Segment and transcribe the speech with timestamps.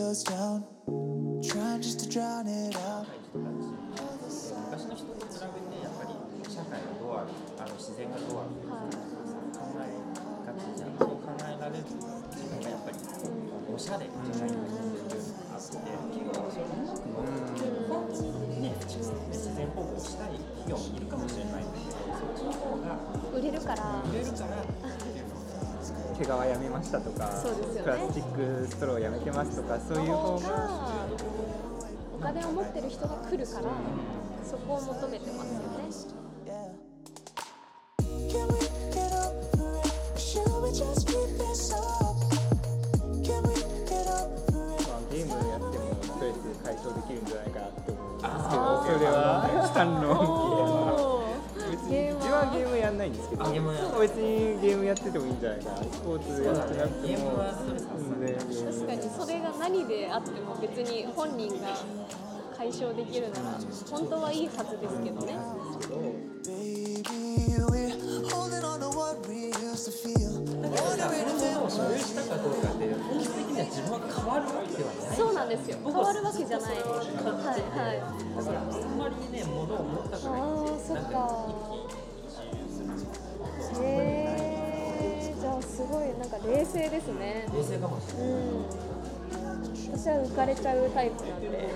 [0.00, 0.64] windows down,
[1.44, 3.04] trying just to drown it out.
[3.36, 6.16] 昔の人と比べてやっぱり
[6.48, 9.92] 社会がどうあるあの自然がどうある考え
[10.46, 12.96] がちじゃんそう考えられる自分がやっぱり
[13.68, 14.88] おしゃれじゃないっていうのが
[15.52, 16.80] あって企業はそれを
[17.92, 18.96] 本当にね自
[19.52, 22.96] 然保護をしたい企業もいるかもしれないんだけどそっちの方が
[23.36, 24.64] 売れるから売れるから
[26.20, 27.82] 毛皮やめましたとか、そうですよね。
[27.82, 30.68] プラスチックストローやめてますとかそういう方がが
[32.14, 33.62] お金を持ってる人が来るから
[34.44, 36.20] そこを求めてますよね。
[46.62, 48.28] 解消できるんじゃないかなって思うんですけあ
[48.86, 51.24] どそれは反論お
[51.70, 54.00] 別にゲームは自分はゲームやんないんですけどあゲームはやんない。
[54.02, 54.49] 別に
[55.00, 55.40] っててもいいん。
[55.40, 61.68] じゃないかなスポーツやってなくても確かにそれが何であっても別に本人が
[62.56, 63.58] 解消できるなら
[63.90, 65.36] 本当はいいはずですけどね
[71.70, 75.48] 所有したかどうかって本質的には自分は変わるわけではないそうなん。
[75.48, 78.00] ですよ変わるわけじゃないはいはい
[78.36, 78.98] だからあん。
[78.98, 80.44] まりね物を持ったくないあ
[80.76, 81.12] そっなん。
[81.12, 84.09] か一喜一憂するへえじゃ
[85.60, 87.46] あすごいなんか冷静ですね。
[87.54, 88.30] 冷静かもしれない。
[88.30, 88.64] うん。
[89.92, 91.68] 私は浮かれちゃうタイプなんで。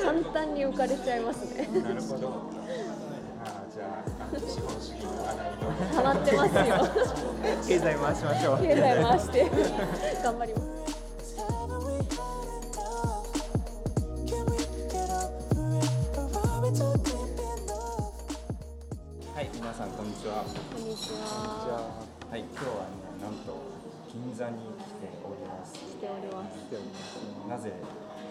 [0.00, 1.66] 簡単に浮かれちゃいますね。
[1.82, 2.20] なるほど。
[3.74, 6.62] じゃあ資本主義の話題のハマってますよ。
[7.66, 8.58] 経済回しましょう。
[8.62, 9.50] 経済回して
[10.22, 10.70] 頑張ります?
[19.34, 20.44] はい皆さんこんにちは。
[20.44, 22.46] こんにちじははい。
[22.46, 23.58] 今日はねなんと
[24.06, 25.74] 銀座に来ております。
[25.74, 26.62] 来ております。
[26.62, 27.74] 来ておりますねなぜ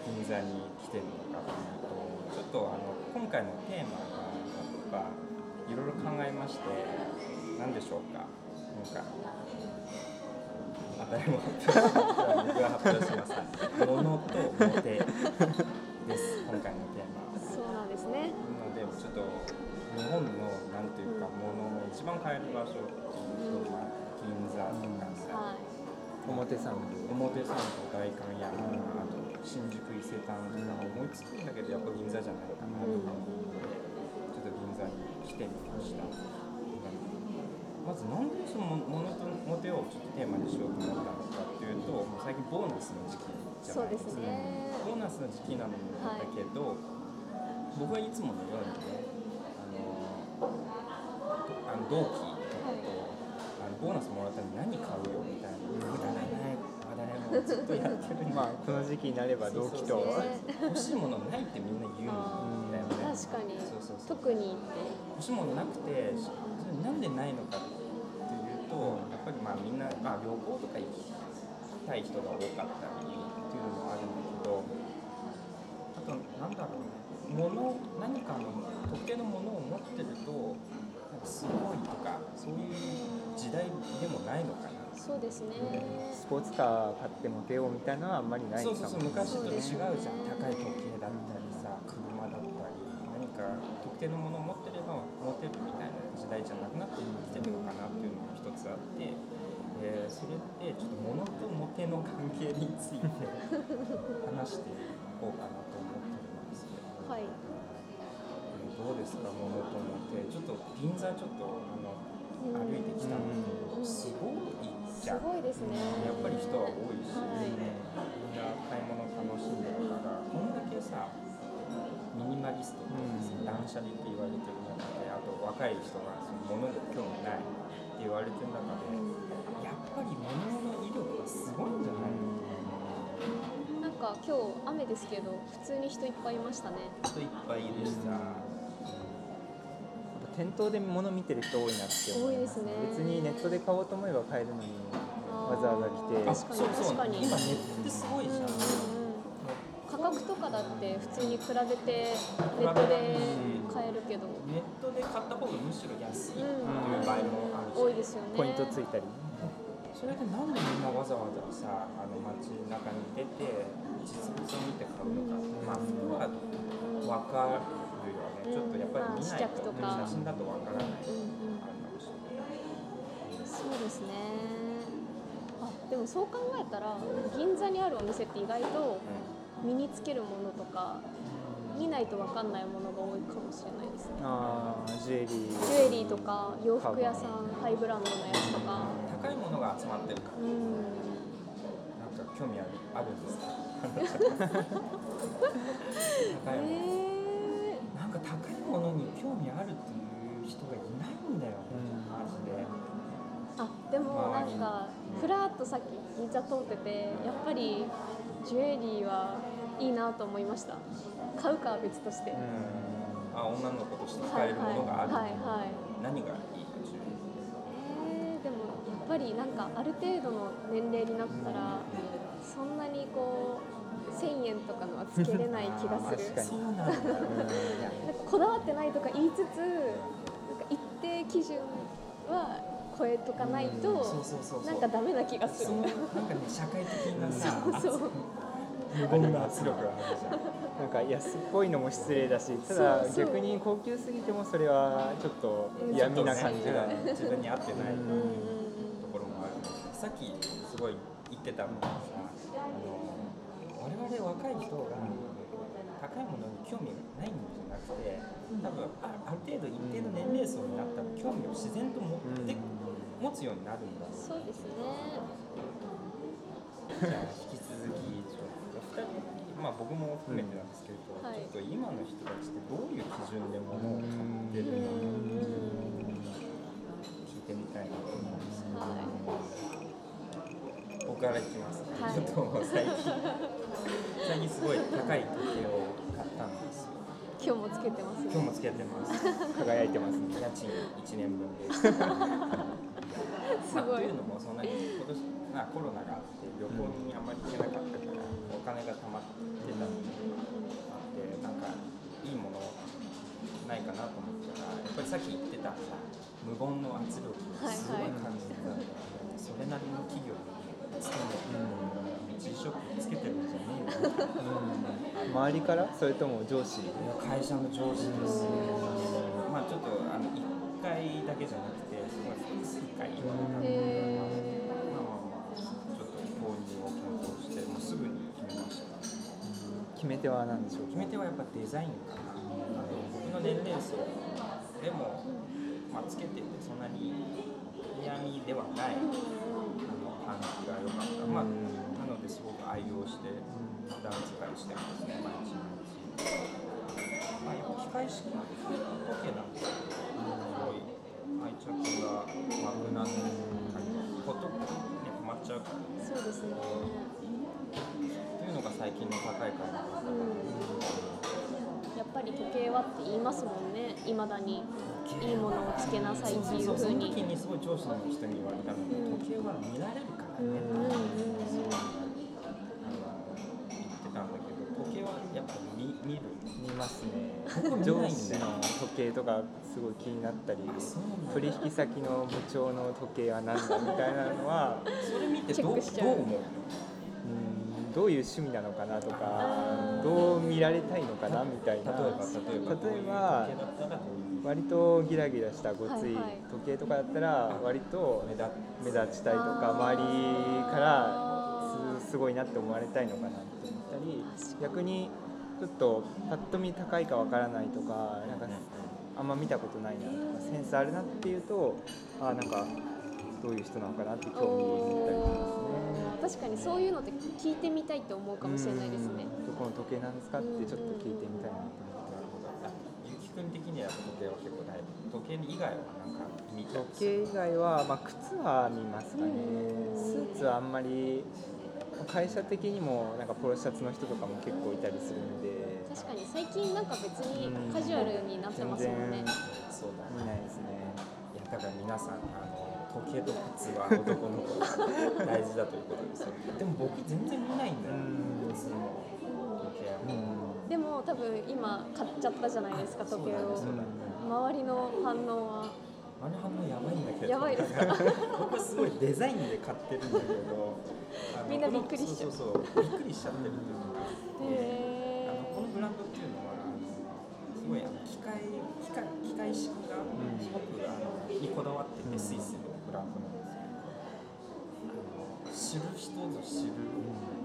[0.08, 1.92] 銀座に来てるのかというと
[2.32, 4.00] ちょっとあの今回のテーマ
[4.88, 5.04] が
[5.68, 6.64] いろいろ考えまして
[7.60, 8.24] 何でしょうか？
[8.24, 9.04] なんか
[10.96, 12.00] あ誰も発表しない
[12.48, 13.36] 僕が発表します
[13.84, 15.04] 物とモテで
[16.16, 16.40] す。
[16.48, 18.32] 今回のテーマそうなんですね。
[18.64, 19.28] なのでちょっと
[19.92, 22.80] 日本のなんていうかものの一番買える場所
[23.48, 25.64] と、まあ、銀座とかさ、はい。
[26.28, 26.84] 表参道。
[27.10, 27.62] 表参道
[27.92, 32.84] 代官山あと新宿伊勢丹とか思いつくんだけどやっぱ銀座じゃないかな。
[32.84, 33.64] とか思うので
[34.30, 34.92] ちょっと銀座に
[35.24, 36.04] 来てみました。
[37.80, 43.32] まずなんでそのものとモテをちょっとテーマにしようと思ったのかっていうと最近ボーナスの時期
[43.64, 44.70] じゃないですすかね。
[44.84, 46.76] ボーナスの時期なのだけど、
[47.80, 49.00] 僕はいつものようにね
[49.58, 50.52] あの
[51.66, 52.39] あの同期
[53.80, 55.58] ボーナスもらったの何買うよみたいな
[55.88, 60.04] くだらない話題をずっとやってるまあこの時期になれば同期と
[60.60, 64.84] 欲しいものないってみんな言うんだよね確かにそうそうそう特にって
[65.16, 71.08] 欲しいものなくてそれなんでないのかっていうとやっぱりまあみんな、まあ、旅行とか行き
[71.88, 74.60] たい人が多かったりっていうのもあるんだけど
[75.96, 78.52] あとなんだろうね物何かの
[78.90, 80.56] 特定のものを持ってると
[81.24, 82.74] すごいとかそういう
[83.36, 83.64] 時代
[84.00, 84.80] でもないのかな。
[84.94, 85.56] そうですね。
[86.12, 88.76] スポーツカー買ってモテようみたいなのはあんまりないかも。
[88.76, 89.96] そうそうそう昔と違うじゃん。
[90.28, 92.52] 高い時計だったりさ車だったり
[93.16, 99.12] 何か特定のものを持ってれば持てるみたいな時代じゃなくなってきてるのかなっていうのが一つあって、
[99.80, 103.08] えーそれってちょっと物とモテの関係について
[104.28, 104.76] 話してい
[105.20, 107.22] こうかなと思ってるんですけど、はい。
[107.22, 107.59] えー
[108.80, 111.92] どうですか物とモテちょっと銀座ちょっとあの
[112.64, 114.72] 歩いてきたんだけどすごいじ
[115.04, 115.22] すゃん。
[115.22, 115.76] ごいですね。
[116.04, 117.52] やっぱり人は多いし、はい。
[117.52, 117.60] みん
[118.36, 121.08] な買い物楽しんでるからこんだけさ
[122.16, 123.44] ミニマリストとかさうん。
[123.44, 128.88] 断捨離って言われてる中であと若い人がその物に興味ないって言われてる中で
[129.64, 130.24] やっぱり物
[130.80, 133.84] の威力がすごいんじゃないの？
[133.84, 136.76] なんか今日雨ですけど普通に人いっぱいいましたね。
[137.04, 138.36] 人いっぱいいるしさ
[140.36, 142.60] 店頭で物見てる人多いなって思います。
[142.60, 142.72] 多いですね。
[142.90, 144.68] 別にネットで買おうと思えば買えるのに
[145.30, 146.30] わざわざ来て。
[146.30, 146.96] あ確かにそうそう。
[146.96, 147.26] 確かに。
[147.26, 149.10] 今ネットってすごいじゃん、うんうん
[149.90, 152.14] 価格とかだって普通に比べて
[152.62, 153.18] ネットで
[153.66, 154.30] 買えるけど。
[154.46, 158.28] ネットで買った方がむしろ安いっていううん場合もあるし、多いですよね。
[158.38, 159.02] ポイントついたり。
[159.92, 163.66] それでなんでみんなわざわざさあの街中に出て
[164.06, 165.42] 実物を見て買うのか。
[165.66, 166.30] まあ服は
[167.18, 167.66] 分かる。
[167.66, 167.89] よ
[168.46, 174.06] ねちょっとやっぱり見ないと,、まあ試着とか写真だと分からないうんうんあるかもしれないそうですね。
[175.62, 176.96] あでもそう考えたら
[177.36, 178.98] 銀座にあるお店って意外と
[179.64, 180.96] う身につけるものとか
[181.78, 184.12] 見ないと分かんないものが多いかもしれないですね。
[184.22, 185.28] ああジュエリー。
[185.28, 188.72] ジュエリーとか洋服屋さんハイブランドのやつとか。
[188.72, 188.86] ん
[189.22, 190.38] 高いものが集まってるから。
[190.42, 190.72] うん。
[192.00, 193.44] なんか興味あるあるんですか？
[196.44, 197.09] 高いもの、え
[198.10, 202.10] なんか高いものに興味あるっていう人がいないんだよ、うん。
[202.10, 203.70] マジでー、あ。
[203.92, 204.88] でもなんか
[205.20, 205.84] ふらっとさっき
[206.18, 207.84] 銀座通っててやっぱり
[208.44, 209.38] ジュエリーは
[209.78, 210.74] いいなと思いました。
[211.40, 212.34] 買うかは別として、
[213.34, 215.70] あ女の子として使えはいるものがある、はいはいはい。
[216.02, 216.66] 何がいい？
[216.66, 218.56] のジュエリーえーでも
[218.90, 221.78] やっぱりなんかある程度の年齢になったら
[222.42, 223.79] そんなにこう
[224.10, 226.18] 1000円とかのはつけれない気がする。
[226.42, 226.84] そうなんだ、
[228.30, 231.58] こだわってないとか言いつつなんか一定基準
[232.28, 232.58] は
[232.98, 234.24] 超えとかないと
[234.66, 235.76] なんかダメな気がする。
[235.76, 235.90] なんか
[236.34, 238.10] ね社会的なさそうそう。
[238.98, 240.32] 無言な圧力があるじゃん。
[240.80, 249.52] なんか安っぽいのも失礼だしただ逆に高級すぎてもそれはちょっと嫌味な感じが、ね自分に合ってないところもある。
[249.92, 250.96] さっきすごい
[251.30, 251.90] 言ってたのがさ
[252.56, 253.09] あの
[253.80, 254.92] 我々若い人が
[256.00, 258.20] 高いものに興味がないんじゃなくて
[258.60, 262.56] 多分あある程度一定の年齢層になったら興味を自然と持って、
[263.20, 264.74] 持つようになるんだそうですね。
[267.00, 271.46] じゃあ引き続きちょっとお二人まあ僕も含めてなんですけど、はい。
[271.48, 276.20] ちょっと今の人たちってどういう基準で物を買ってるうんのかうん
[277.24, 278.98] 聞いてみたいなと思うんですけど、は
[281.06, 282.14] 僕からいきます、はい。
[282.14, 283.59] ちょっと最近
[284.26, 286.92] 最近すごい高い時計を買ったんですよ。
[287.40, 288.30] い今日もつけてますね。
[288.32, 289.10] 今日もつけてます。
[289.56, 290.18] 輝いてます。
[290.20, 291.72] ね家賃1年分で。
[291.72, 291.90] すす
[293.74, 294.04] まあ、ごい。
[294.04, 295.16] というのもそんなに今年、
[295.54, 296.76] まあ、コロナがあって旅行
[297.08, 298.20] にあんまり行けなかったから
[298.52, 299.32] お金が貯まっ
[299.64, 300.04] てたので
[300.92, 301.72] あってなんか
[302.22, 302.60] いいもの
[303.66, 305.96] ないかなと思ったらやっぱりさっき言ってたさ
[306.44, 310.40] 無言の圧力がすごい感じてたんだよね、それなりの企業に
[311.00, 315.34] 勤めて G ショップつけてるんじゃねえよ。
[315.34, 315.92] 周りから？
[315.94, 316.80] それとも上司？
[317.20, 318.44] 会社の上司です。
[319.52, 324.24] まあちょっとあの1回だけじゃなくてすごい複数回言われたのでへ
[324.64, 328.96] まあまあまあちょっと購入を検討してもうすぐに決めました。
[330.00, 330.86] 決め手は何でしょう？
[330.86, 332.32] 決め手はやっぱデザインかな。
[333.12, 334.00] 僕の年齢層。
[334.80, 335.22] でも、
[335.92, 337.12] まあ、つけててそんなに
[338.02, 338.96] 嫌味ではない。
[338.96, 341.44] あの感じが良かった、まあ、
[342.30, 343.42] すごく愛用して
[343.90, 345.66] 普段使いしてますね毎日毎
[346.14, 346.30] 日
[347.42, 350.86] まあやっぱ機械式の時計なんですけどすごい
[351.42, 351.74] 愛着
[352.06, 353.18] が湧くなって
[354.22, 356.54] ほっとくとね止まっちゃうからーそうですね。
[356.54, 356.62] っ
[358.38, 359.82] ていうのが最近の高いから
[361.98, 363.94] やっぱり時計はって言いますもんね。
[364.06, 364.62] いまだに。
[365.20, 368.94] いいものをつけなさいっていうそうそうそのふうに時にすごい上司の人に言われたので、
[369.26, 371.02] 時計は見られるからうんね、うんうんうんあの
[373.68, 376.22] 言ってたんだけど時計はやっぱ見見る
[376.62, 377.10] 見ますね。
[377.84, 380.58] 上司の時計とかすごい気になったり
[381.32, 386.38] 取引先の部長の時計は何だみたいなのは それ見てどうどう思う？
[387.26, 389.26] うんどういう趣味なのかなとか
[390.04, 391.90] どう見られたいのかなみたいな。
[391.92, 393.48] 例えば例えば
[394.42, 398.46] 割とギラギラしたごつい時計とかだったら割と目立っ
[398.82, 403.36] 目立ちたいとか周りからすすごいなって思われたいのかなって。
[403.68, 404.24] 思ったり
[404.60, 405.10] 逆に
[405.58, 408.46] ちょっとパッと見高いかわからないとかなんか
[409.16, 411.76] あんま見たことないなとかセンスあるなっていうと
[412.20, 412.64] あーなんか
[413.42, 415.70] どういう人なのかなって興味持ったりしますね。
[416.20, 419.24] 確かにそういうのって聞いてみたいって思うかもしれないですね。
[419.24, 419.46] うん。
[419.46, 422.68] どこの時計なんですかってちょっと聞いてみたいなと思って。
[422.68, 422.70] あ
[423.08, 429.32] ゆきくん的にはやっぱ時計は結構大事時計以外はなんか見たり時計以外は、まあ、靴は見ますかね。
[429.96, 431.24] スーツはあんまり
[432.04, 435.80] 会社的にもなんかポロシャツの人とかも結構いたりするので。
[435.90, 439.24] 確かに最近なんか別にカジュアルになってますもんね。
[439.70, 440.94] そうだ見ないですね。
[441.34, 446.28] いやだから皆さんあの時計と靴は男の子が大事だということですよ
[446.58, 447.94] でも僕全然見ないんだよ。
[447.94, 448.54] うん。
[448.54, 449.02] 靴も
[449.62, 450.68] 時計うもん。
[450.68, 453.50] でも多分今買っちゃったじゃないですか時計を。
[453.50, 453.82] ね。
[454.22, 455.72] 周りの反応は
[456.22, 457.32] あの反応やばいんだけど。
[457.32, 457.86] やばいですか？
[458.38, 460.76] 僕はすごいデザインで買ってるんだけど。
[461.48, 462.30] みんなびっくりしちゃう。
[462.30, 464.04] そうそうびっくりしちゃってるっていうのが
[465.32, 466.52] あのこのブランドっていうのは
[467.56, 468.44] すごいあの機械
[468.84, 469.96] 機械機械式が
[470.38, 473.32] すごくあのにこだわっててスイスのブランドなん
[475.48, 476.76] ですけど知る人ぞ知る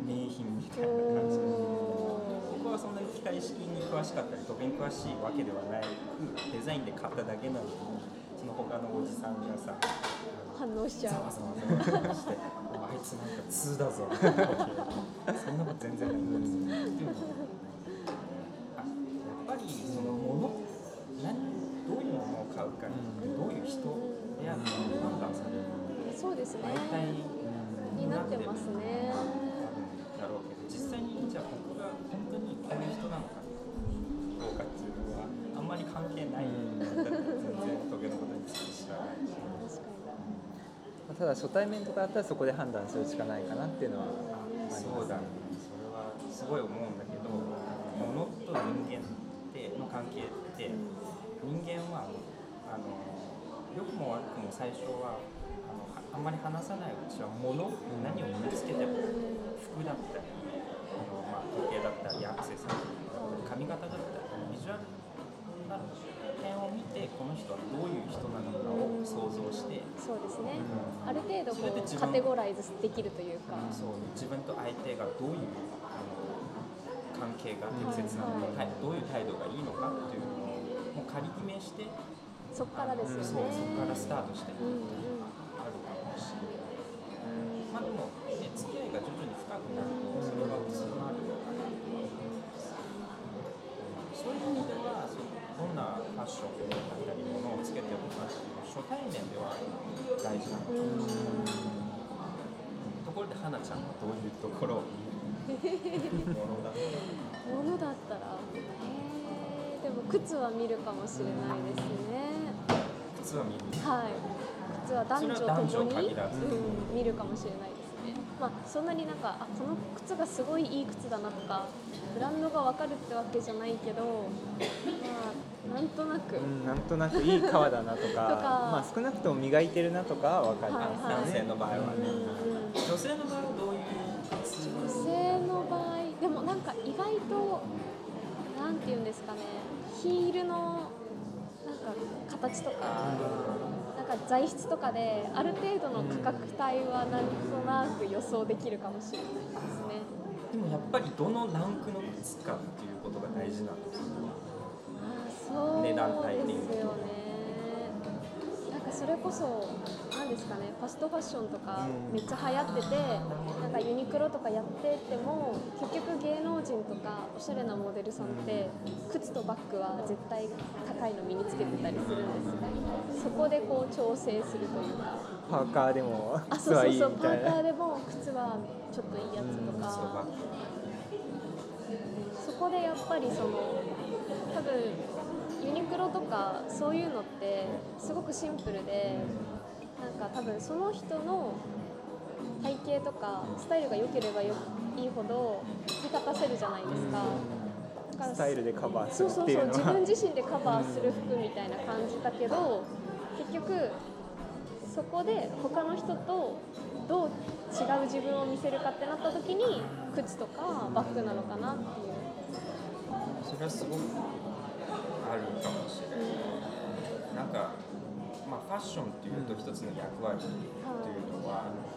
[0.04, 5.88] 名品みたいな感じ僕はそんなに機械式に詳しかったり時計に詳しいわけではない
[6.52, 9.74] デザインで買っただけなのにその他のおじさんがさ
[10.58, 11.14] 反応しちゃう。
[11.14, 11.52] ざわざわ
[12.02, 14.08] ざわしてあいつなんか通だぞ。
[14.08, 16.18] そんなこと全然ない。
[16.18, 17.12] んですでも
[18.78, 20.52] あやっぱりそのもの
[21.24, 21.36] 何
[21.90, 23.84] どういうものを買うかによってどういう人
[24.42, 25.64] であるか判断される。
[26.16, 26.62] そうですね。
[26.64, 27.12] 大体
[28.00, 29.12] になってますね。
[30.18, 33.44] だろうけど実際にじゃあ僕が本当にこういう人なのか
[34.40, 36.48] どうかっていうのはあんまり関係ない。
[36.48, 36.80] ん。
[36.80, 39.92] だって全然時計のことについて知らないし確か
[41.05, 44.10] まあただ初対面とかだったらそこで判断するしかないかなっていうのはあ
[44.52, 44.84] ります。
[44.84, 45.24] そうだね
[45.56, 50.72] それはすごい思うんだけど物と人間っての関係って。
[51.46, 52.10] 人間は
[52.66, 52.90] あの
[53.78, 55.22] 良くも悪くも最初は
[55.70, 57.70] あのあんまり話さないうちは物
[58.02, 58.98] 何を身につけても
[59.62, 64.10] 服だったりあの、まあ、時計だったりアクセサリーだったり髪型だった
[64.42, 64.90] りビジュアル
[65.70, 66.05] な点を
[66.76, 69.80] 見てこの人はどういう人なのかを想像して。
[69.80, 70.60] にそうですね。
[71.08, 73.56] ある程度こうカテゴライズできるというか。
[73.72, 75.48] そう自分と相手がどういう
[75.88, 76.36] あの
[77.16, 81.88] 関係が適切なのか、はいたどういう態度がいいのかっていうのをもう仮決めして
[82.52, 83.24] そこからですよね。
[83.24, 84.52] そこからスタートして。
[84.52, 85.15] いくうんっていう
[98.90, 99.56] 対面では
[100.24, 101.56] 大事なのかもしれない
[103.06, 103.78] ところで花ちゃん。
[103.80, 104.84] はどういうところを
[105.46, 106.80] ものだと
[107.50, 112.50] ものだったらえーでも靴は見るかもしれないですね
[113.22, 114.12] 靴は見るはい
[114.86, 118.86] 靴は男女ともに、うん、見るかもしれないですねまあそん。
[118.86, 119.18] なになん。
[119.18, 121.68] かあこの靴がすごいいい靴だなとか
[122.16, 124.10] ブランドが分かるってわけじゃないけどま
[125.15, 125.15] あ
[125.74, 128.42] なんとなく、うん、なんとなくいい革だなとかとか。
[128.72, 131.02] まあ少なくとも磨いてるなとかは分かりはいます。
[131.02, 131.24] よはい。
[131.24, 131.82] 男性の場合はね。
[132.10, 133.82] うん女性の場合はどういう
[134.44, 137.62] 靴女性の場合でもなんか意外と
[138.60, 139.40] なんて言うんですかね。
[140.02, 140.92] ヒールの
[141.66, 141.96] なんか
[142.30, 142.76] 形とか
[143.98, 150.26] なんか材質とかである程度の価格帯はなんとなく予想できるかもしれないですね。
[150.52, 154.35] でもやっぱりどのランクの靴かっていうことが大事なんですよあそう
[155.52, 157.26] 値段帯でっていうすよね。
[158.72, 159.46] なんかそれこそ
[160.18, 162.96] なんですかねファストファッションとかめっちゃ流行ってて
[163.62, 168.70] なんかユニクロとかやってても結局芸能人とかおしゃれなモデルさんって
[169.12, 170.48] 靴とバッグは絶対
[170.88, 173.24] 高いの身につけてたりするんですよ。
[173.24, 175.16] そこでこう調整するというか。
[175.50, 177.50] パーカーでもあ靴はいいみそうそうそうパたいな。
[177.50, 178.58] ーカーでも靴は
[178.92, 179.88] ちょっといいやつとか。
[179.90, 180.26] グ。
[182.46, 183.82] そこでやっぱりその
[184.54, 184.74] 多分
[185.66, 187.66] ユニクロとかそういうのって
[188.00, 189.18] すごくシンプルで
[190.00, 191.54] なんか多分その人の
[192.62, 194.54] 体型とかスタイルが良ければよ
[194.96, 197.24] いいほど引き立たせるじゃないですか。
[198.12, 202.84] だからスタイルでカバーするそうそうそう自分自身でカバーする服みたいな感じだけど
[203.38, 203.90] 結局
[204.94, 206.58] そこで他の人と
[207.10, 209.82] どう違う自分を見せるかってなった時に
[210.16, 212.16] 靴とかバッグなのかなっていう。
[213.44, 214.02] それはすごく
[215.36, 217.76] あるかもしれないなんか、
[218.48, 221.96] まあ、ファッションっていうと一つの役割っていうのは、うん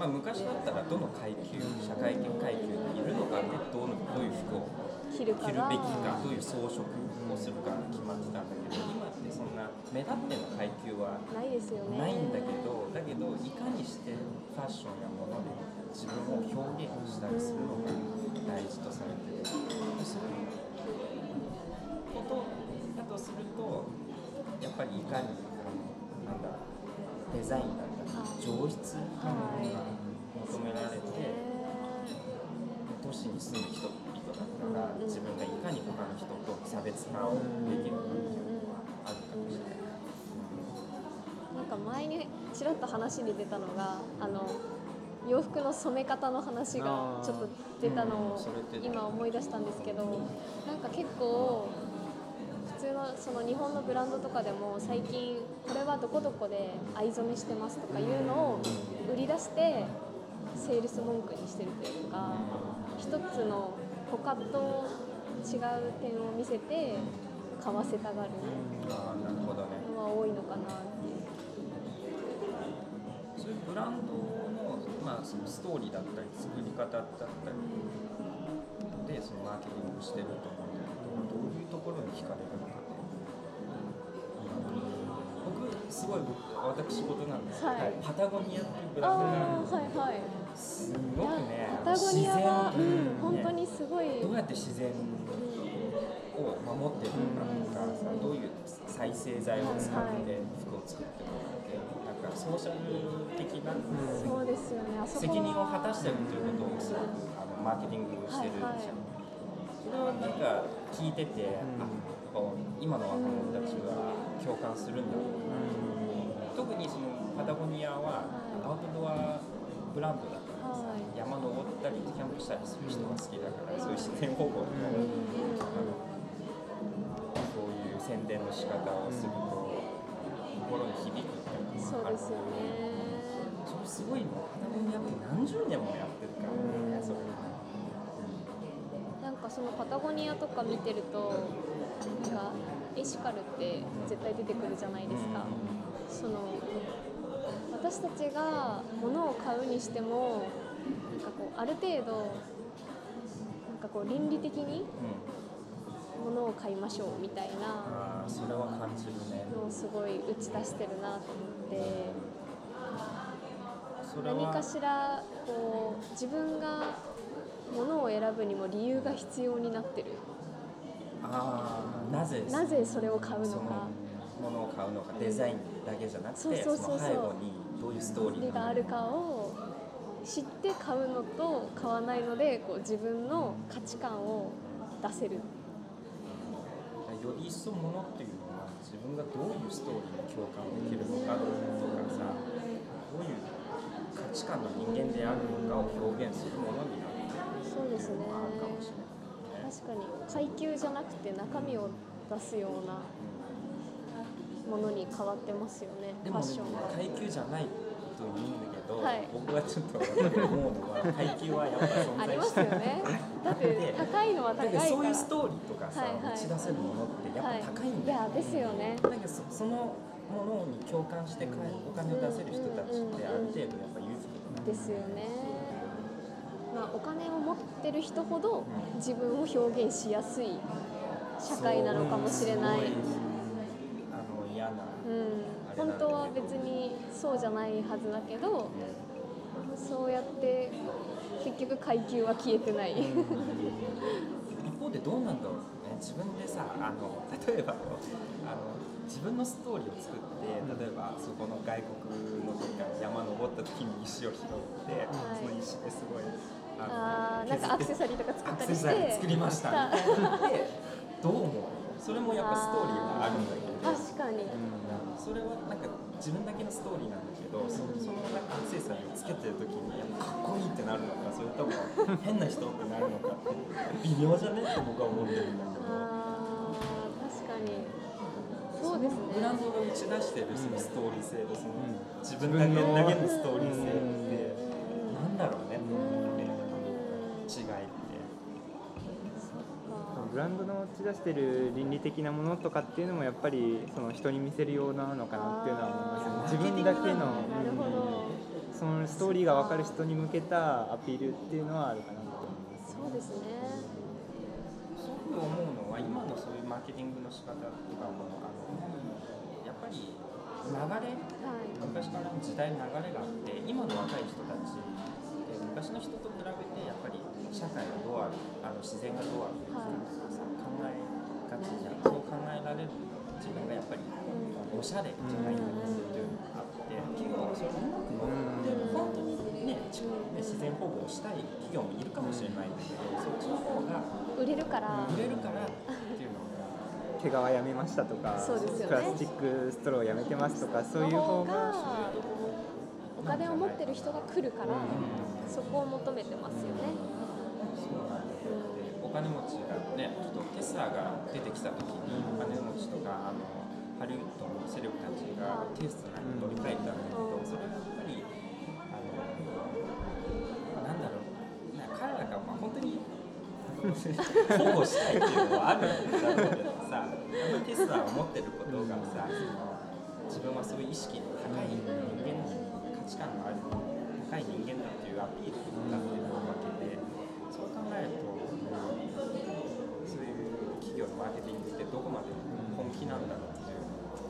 [0.00, 4.68] まあ、昔だったらどの階級社会階級にいるのかでどうどういう服を
[5.12, 11.98] 着るべきかどういう装飾をするかが決まってたんだけど今ってそんな目立っての階級はないですよね。
[11.98, 15.52] ないんだけどだけどいかにしてファッションやもので
[15.92, 17.92] 自分を表現したりするのが
[18.48, 19.44] 大事とされてる
[22.24, 22.46] こ
[22.96, 23.84] とだとすると
[24.60, 25.28] やっぱりいかに
[26.24, 26.48] なんだ
[27.34, 29.00] デザインだったり上質な
[29.30, 29.80] ものが
[30.46, 31.02] 求められて
[33.02, 34.00] 都市に住む人々
[34.32, 37.38] だったら自分がいかに他の人と差別化をで
[37.84, 39.74] きるかっていうのはあるかもしれない。
[41.54, 44.48] なんか前にちらっと話に出たのがあの
[45.28, 47.48] 洋服の染め方の話がちょっと
[47.80, 48.40] 出たのを
[48.82, 50.04] 今思い出したんですけど
[50.66, 51.68] なんか結構
[53.04, 55.36] 普通のその日本のブランドとかでも最近
[55.68, 58.60] これはどこどこで藍染めしてますとかいうのを
[59.12, 59.84] 売り出して
[60.56, 62.32] セールス文句にしてるというか
[62.96, 63.12] 一つ
[63.44, 63.74] の
[64.10, 64.86] 他と
[65.44, 66.94] 違う点を見せて
[67.62, 68.30] 買わせたがる
[68.88, 68.96] の
[70.00, 70.66] は多いのかなっ
[71.02, 71.24] ていう。
[73.36, 82.83] そそういうブランドの,、まあそのストーリーだったり作り方だったりでそのマーケティングしてると思うんだけどどういうところに惹かれるのか
[85.94, 87.94] すごい僕私事なんですけど、はい。
[88.02, 89.70] パタゴニアっていうブあランドがあるんです。
[89.70, 90.18] よあはいはい。
[90.54, 98.50] すごくねパタゴニアは、う自然ん、本当にすごい、どうやって自然を守ってるのかとかさどういう
[98.86, 101.78] 再生材を使って服を作ってるのかって
[102.22, 107.02] なんかソーシャル的なそうですよね責任を果たしてるということをすごく
[107.38, 109.03] あのマーケティングしてるじゃん、はいはい
[110.24, 111.84] なんか聞いてて、あ
[112.32, 118.24] こう今の若者たちは共感するんだろうな、特にそのパタゴニアは
[118.64, 119.40] アウトドア
[119.92, 121.04] ブランドだからさ、はい。
[121.18, 125.12] 山登ったりキャンプしたりする人が好きだから、そういう自然保護の、うん。
[125.60, 125.68] そ
[127.62, 129.38] ういう宣伝の仕方をすると、
[130.66, 132.18] 心に響くっていうのがある。
[132.18, 132.90] そうですよね。
[133.70, 136.58] それすごいのパタゴニアって何十年もやってるから。
[136.58, 136.93] ね、
[139.54, 141.30] そのパタゴニアとか見てると
[142.28, 142.52] なんか
[142.96, 145.46] エシカルって絶対出てくるじゃないですか、
[146.10, 146.40] その
[147.70, 150.42] 私たちが物を買うにしても
[151.12, 152.16] なんかこうある程度
[153.70, 154.80] なんかこう倫理的に
[156.24, 159.46] うん物を買いましょうみたいなああそれは感じるね。
[159.54, 162.34] のをすごい打ち出してるなと思って。
[164.24, 167.13] 何かしらこう自分が
[167.76, 170.12] 物を選ぶにも理由が必要になってる。
[171.22, 172.44] ああなぜ？
[172.50, 173.88] なぜそれを買うのか。
[174.42, 176.98] ものを買うのかデザインだけじゃなくてそうそうそうそう。
[176.98, 179.54] の背後にどういうストーリー理があるかを
[180.24, 184.50] 知って買うのと買わないのでこう自分の価値観を
[185.02, 185.40] 出せる。
[187.24, 192.36] より一層ものっていうのは自分がどういうストーリーに共感できるのかとかさ
[193.08, 193.40] どういう
[194.12, 197.13] 価値観の人間であるのかを表現するものになる
[197.74, 198.16] そうですね。
[198.22, 199.66] のがあるかもしれない。
[199.66, 199.70] ね。
[199.70, 200.06] 確かに。
[200.30, 201.90] 階級じゃなくて中身を
[202.30, 203.02] 出すような
[204.70, 206.14] ものに変わってますよね。
[206.22, 206.88] でもファッションは。
[206.94, 207.70] 階級じゃないと
[208.34, 209.28] 言うんだけど、はい。
[209.32, 212.68] 僕はちょっと思うのは階級はやっぱ存ありま在してる。
[212.68, 213.02] すよね。
[213.44, 214.80] だって高いのは高いから。
[214.86, 216.34] そういうストーリーとかさ、はいはい。
[216.34, 218.96] 打ち出せるものってやっぱ高いんいだよ、やですよね。
[219.02, 225.43] だけどそそのものに共感してお金を出せる人たちってある程度やっぱ裕福だなですよね
[226.74, 228.64] まあお金を持ってる人ほど
[228.96, 230.58] 自分を表現しやすい
[231.40, 232.80] 社会なのかもしれない。
[234.10, 234.70] あの嫌な、
[235.06, 235.54] うん。
[235.76, 238.70] 本当は別にそうじゃないはずだけど
[239.76, 240.70] そうやって
[241.44, 242.92] 結局階級は消えてない。
[242.92, 243.10] 一
[244.80, 245.96] 方でどうなんだろうね。
[246.00, 247.76] 自分でさあの例えばあ
[248.54, 248.74] の
[249.06, 250.48] 自分のストーリーを作って
[250.80, 256.22] 例えばそこの外国のどっか山登った時に石を拾って、その石ですごい
[256.80, 259.70] あーなんかアクセサリーとか作ったりしアクセサリーて作りました。
[259.70, 260.22] みたい。
[260.22, 260.70] なで
[261.22, 261.50] どう思う？
[262.00, 263.72] それもやっぱストーリーがあるんだけど。
[263.84, 264.46] 確かに。
[265.16, 265.88] それはなんか
[266.20, 271.72] 自分だけのストーリーなんだけどそそのなんかアクセサリーをつけてる時にやっぱかっこいいってなるのかそれとも
[272.20, 273.56] 変な人ってなるのかって
[274.04, 274.60] 微妙じゃね？
[274.60, 275.88] って僕は思ってるんだけど。
[275.88, 277.88] あー確かに。
[278.84, 279.32] そうですね。
[279.32, 281.96] ブランドが打ち出してるそのストーリー性とそのん。
[282.20, 283.96] 自分だけだけのストーリー性っ
[284.28, 284.52] て
[285.16, 285.80] なんだろうね
[287.60, 288.14] 違いって。
[290.32, 296.58] ブランドの打ち出してる倫理的なものとかっていうのもやっぱりその人に見せるようなのかなっていうのは思いますね。
[296.58, 297.46] 自分だけのう
[298.74, 302.98] んそのストーリーが分かる人に向けたアピールっていうのはあるかなと思います。
[302.98, 303.46] そうですね。
[304.98, 308.66] そういうふうに思うのは今のそういうマーケティングの仕方とかもあの
[309.62, 311.06] やっぱり流れはい。
[311.78, 314.74] 昔からの時代の流れがあって今の若い人たち
[315.70, 316.33] 昔の人と
[317.54, 318.34] 社会がどうある
[318.66, 320.98] あの自然がどうあるとかさ考え
[321.46, 322.90] がちじゃんそう考えられる
[323.38, 324.02] 自分がやっぱり
[324.74, 334.02] おしゃれじゃないんだっていうのがあって企業はそれにうまく乗ってる本当にね自然保護をしたい企業もいるかもしれないんだけどそっちの方が
[334.34, 336.58] 売れるから売れるからっていうのが
[337.22, 338.86] 毛皮やめましたとか、そうですよね。
[338.88, 341.72] プラスチックストローやめてますとかそういう方が
[343.16, 344.74] お金を持ってる人が来るから
[345.48, 347.13] そこを求めてますよね
[349.14, 353.46] 金持ちがねちょっとテスラが出てきた時にお金持ちとかあの
[353.94, 358.26] ハリウッドのセレブたちがテスラに乗り換えたんだけど、それはやっぱり
[358.90, 359.14] あの
[360.82, 362.98] なんだろうな彼らがまあ本当に
[363.86, 369.30] 保護したいっていうのはあるんだけどさテスラを持ってることがさ
[370.26, 372.42] 自分はそういう意識の高い人間
[372.98, 376.98] 価値観のある高い人間だっていうアピールだっていうわけで
[377.54, 378.23] そう考えると、
[381.18, 382.26] マーケティングってどこまで
[382.76, 383.76] 本気なんだろうっていう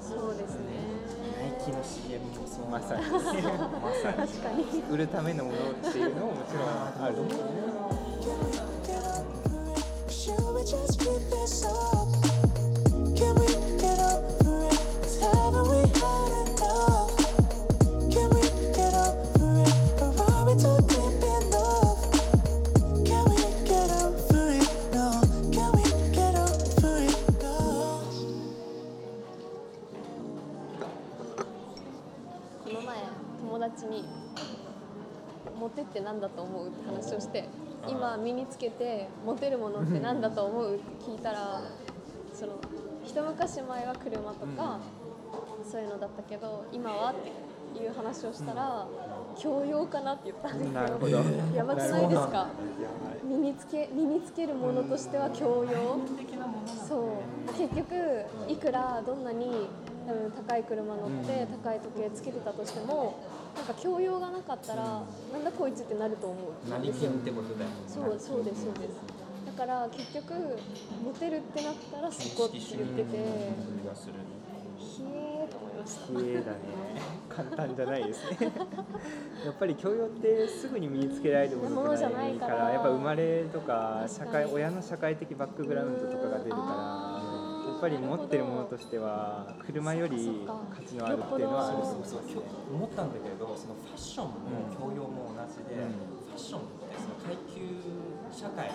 [0.01, 0.67] そうですね。
[1.41, 3.03] ナイキの CM もそうまさに。
[3.03, 3.43] まさに
[4.29, 5.61] 確かに売るためのものっ
[5.93, 6.65] ていうのももちろん
[7.05, 7.15] ある。
[7.15, 7.33] と思う
[36.15, 37.49] 何だと思う?」って話をして
[37.89, 41.61] 今身につけてモテるものって何だと思うって聞いたら
[42.33, 42.53] その
[43.05, 44.79] 一昔前は車とか
[45.71, 47.15] そういうのだったけど今はっ
[47.77, 48.87] ていう話をしたら
[49.37, 50.73] 教養かなって言ったんですよ。
[50.73, 51.11] なるほど。
[51.57, 52.47] やばくないですか？
[53.25, 55.99] 身につけ身につけるものとしては教養？
[56.89, 56.99] そう。
[57.59, 63.15] 結局いくらどんなに、うん、高い車乗って高い時計つけてたとしても
[63.55, 64.83] なんか教養がなかったら
[65.33, 66.69] なんだこいつってなると思う。
[66.69, 67.77] ん何金ってことだよね。
[67.87, 69.01] そうそうですそうです。
[69.47, 70.35] だから結局
[71.05, 73.19] モテるってなったらそこって言ってて
[73.83, 74.15] 気がする
[74.77, 76.07] ひえーと思いました。
[76.09, 76.59] 綺麗だね。
[77.29, 78.39] 簡単じゃないですね。
[79.45, 82.65] やっぱり教養ってすぐに身につけられるものじゃないかから。
[82.69, 86.94] らやっぱ生まれとか社会親の社会的バックグラウンドとかが出るあから
[87.85, 91.85] ぱり持ってるものとしては車より価値のあるっていうのはある。
[91.85, 92.41] そうそうそう。
[92.41, 95.93] 今日思ったんだけどそのファッションも教養も同じで、うん。
[95.93, 97.61] ファッションってその階級
[98.33, 98.73] 社会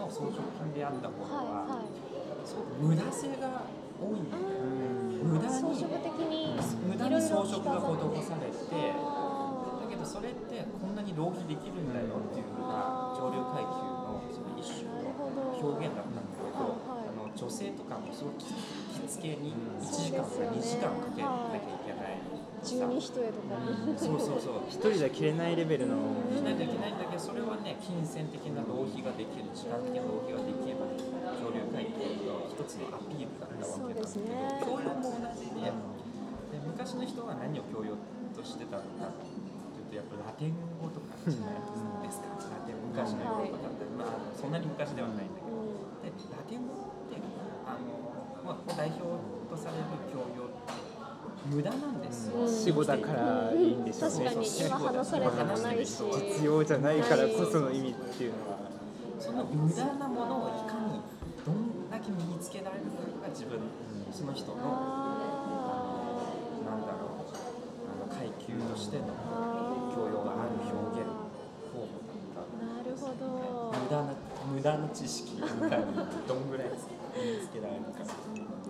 [0.00, 3.68] の装飾品であった方はいはが、すごく無駄性が
[4.00, 4.24] 多い。
[4.24, 4.32] ん。
[4.32, 4.88] だよね
[5.28, 6.56] 無駄にい装飾的に
[6.88, 15.04] 無駄に装飾が施されてあだけどそれってこんなに浪費できるんだよっていうのが上流階級のその一種の
[15.60, 16.07] 表現だ
[17.38, 20.82] 女性とかもすごく着付けに1時間とか2そうですよね。
[20.82, 21.86] 時間かけなきゃい。
[21.86, 22.18] けない。
[22.18, 23.54] ー十二一重とか。
[23.94, 24.66] そうそうそう。
[24.68, 26.18] 一人じゃ着れないレベルの。
[26.34, 30.86] しないといけないんだけどそれはね金銭的な浪費ができる時間的な浪費ができれば
[31.38, 37.98] 上流階級の一つのアピールだったわけだそうですね教養も同じでで昔の人は何を教養
[38.34, 42.38] としてたのかというとやっぱラテン語とかじゃないですか。
[42.38, 45.58] ラテン昔のヨーロッパだったり、まあ、そんなに昔ではないんだけど
[46.06, 47.18] でラテン語って
[47.66, 49.02] あの、まあ、代表
[49.50, 50.72] とされる教養って
[51.52, 52.48] 無駄なんですよ、うん。
[52.48, 54.24] 死後だからいいんでしょうね。
[54.24, 54.46] 確かに。
[54.46, 56.02] 今話されてもないし。
[56.02, 58.58] 実用じゃないからこその意味っていうのは。
[59.20, 61.02] その無駄なものをいかに
[61.44, 63.58] どんだけ身につけられるかが自分
[64.12, 65.18] その人のあ
[66.64, 67.34] なんだろう
[67.84, 69.06] あの階級としての
[69.92, 71.10] 教養がある表現
[71.74, 71.98] 方法
[72.32, 73.74] だったなるほど。
[73.76, 74.14] 無駄な
[74.54, 75.46] 無駄な知識が
[76.28, 76.78] どんぐらい身
[77.22, 78.04] につけられるか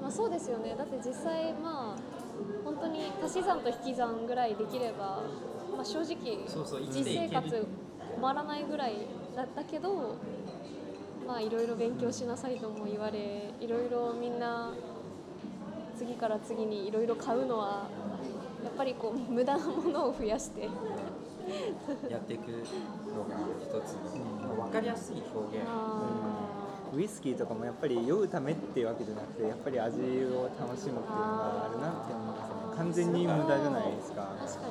[0.01, 0.75] まあ、そうですよね。
[0.79, 2.19] だって実際まあ
[2.65, 5.23] 本当に足し算と引き算ぐらいできれば、
[5.75, 7.67] まあ、正直そうそう実生活
[8.15, 8.95] 困らないぐらい
[9.35, 10.17] だったけど
[11.27, 14.73] まあいろいろ勉強しなさいとも言われいろいろみんな
[15.97, 17.89] 次から次にいろいろ買うのは
[18.63, 20.69] やっぱりこう無駄なものを増やして。
[22.11, 24.25] やっていくのが一つの、
[24.57, 25.67] まあ、分かりやすい表現。
[25.67, 26.48] あ
[26.95, 32.55] ウイスキーとかもやっぱり酔うためっていうわけじゃなくてやっぱり味を楽しむっていうのがあるなって思いますね。
[32.77, 34.29] 完全に無駄じゃないですか。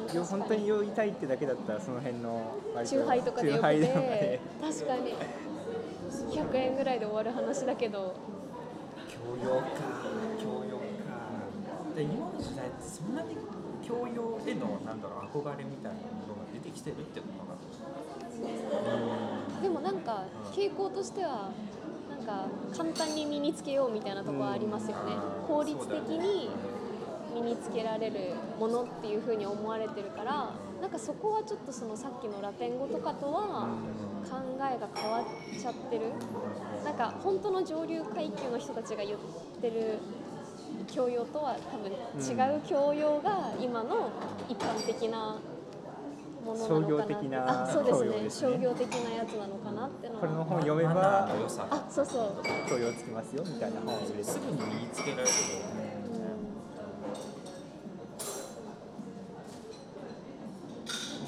[0.08, 5.16] 確本当に酔いたいってだけだったらその辺のー割チューハイとかでよくてで確かに
[6.32, 8.16] 100円ぐらいで終わる話だけど。
[9.08, 9.68] 教養か。
[10.40, 10.84] 教養か。
[11.96, 13.36] で今の時代ってそんなに
[13.88, 17.58] 教養へのなんだろう憧れみたいなものが出てきてるってことかな
[19.62, 21.52] でもなんか傾向としては
[22.28, 25.14] か簡単に身につけようみたいなところはありますよね。
[25.14, 25.48] うん。
[25.48, 26.50] 効率的に
[27.34, 30.50] 身につけられるものっていうふうに思われてるから
[30.82, 33.70] なんかそこはちょっとそのさっきのラテン語とかとは
[34.30, 35.26] 考えが変わっ
[35.60, 36.12] ちゃってる。
[36.84, 39.20] なんか本当の上流階級の人たちが言っ
[39.62, 40.00] てる
[40.88, 44.10] 教養とは多分違う教養が今の
[44.48, 45.38] 一般的な
[46.48, 48.08] ものなのかな商業的なあそうですね。
[48.08, 48.52] 教養ですね。
[48.52, 50.22] 商業的なやつなのかなってのは。
[50.22, 51.36] これの本読めばあ
[51.90, 52.38] そうそう、
[52.70, 53.36] 教養つきます。
[53.36, 55.38] よみたいな本を入れてすぐに身につけられるそう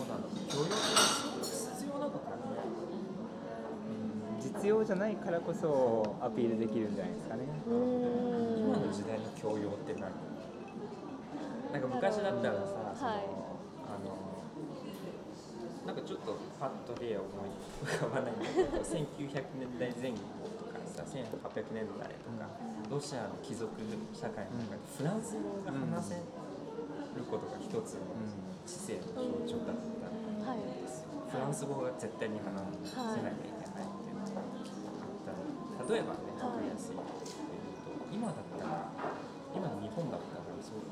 [0.08, 0.74] なんだ教養って
[1.44, 2.38] 必要なのかな
[4.42, 7.44] 実用じゃないからこそアピールできるんじゃないですかね。
[7.68, 7.76] うん。
[7.76, 7.80] う
[8.60, 10.04] 今の時代の教養って何？
[11.72, 13.20] なんか昔だったらさ、そのはい
[13.86, 14.10] あの
[15.90, 17.50] なんかちょっとパッと例を思い
[17.82, 20.22] 浮かばないんだけど1900年代前後
[20.62, 22.46] とかさ1800年代とか
[22.94, 23.74] ロシアの貴族
[24.14, 26.22] 社会の中でフランス語が話せ
[27.18, 28.06] ることが一つの
[28.70, 31.26] 知性の象徴だったんはいですよ。
[31.26, 32.54] フランス語が絶対に話
[32.86, 32.94] せ
[33.26, 38.94] なきゃいけないっていうのがあったの例えばね分かりやすいことで言うと今だったら
[39.58, 40.86] 今の日本だったらそう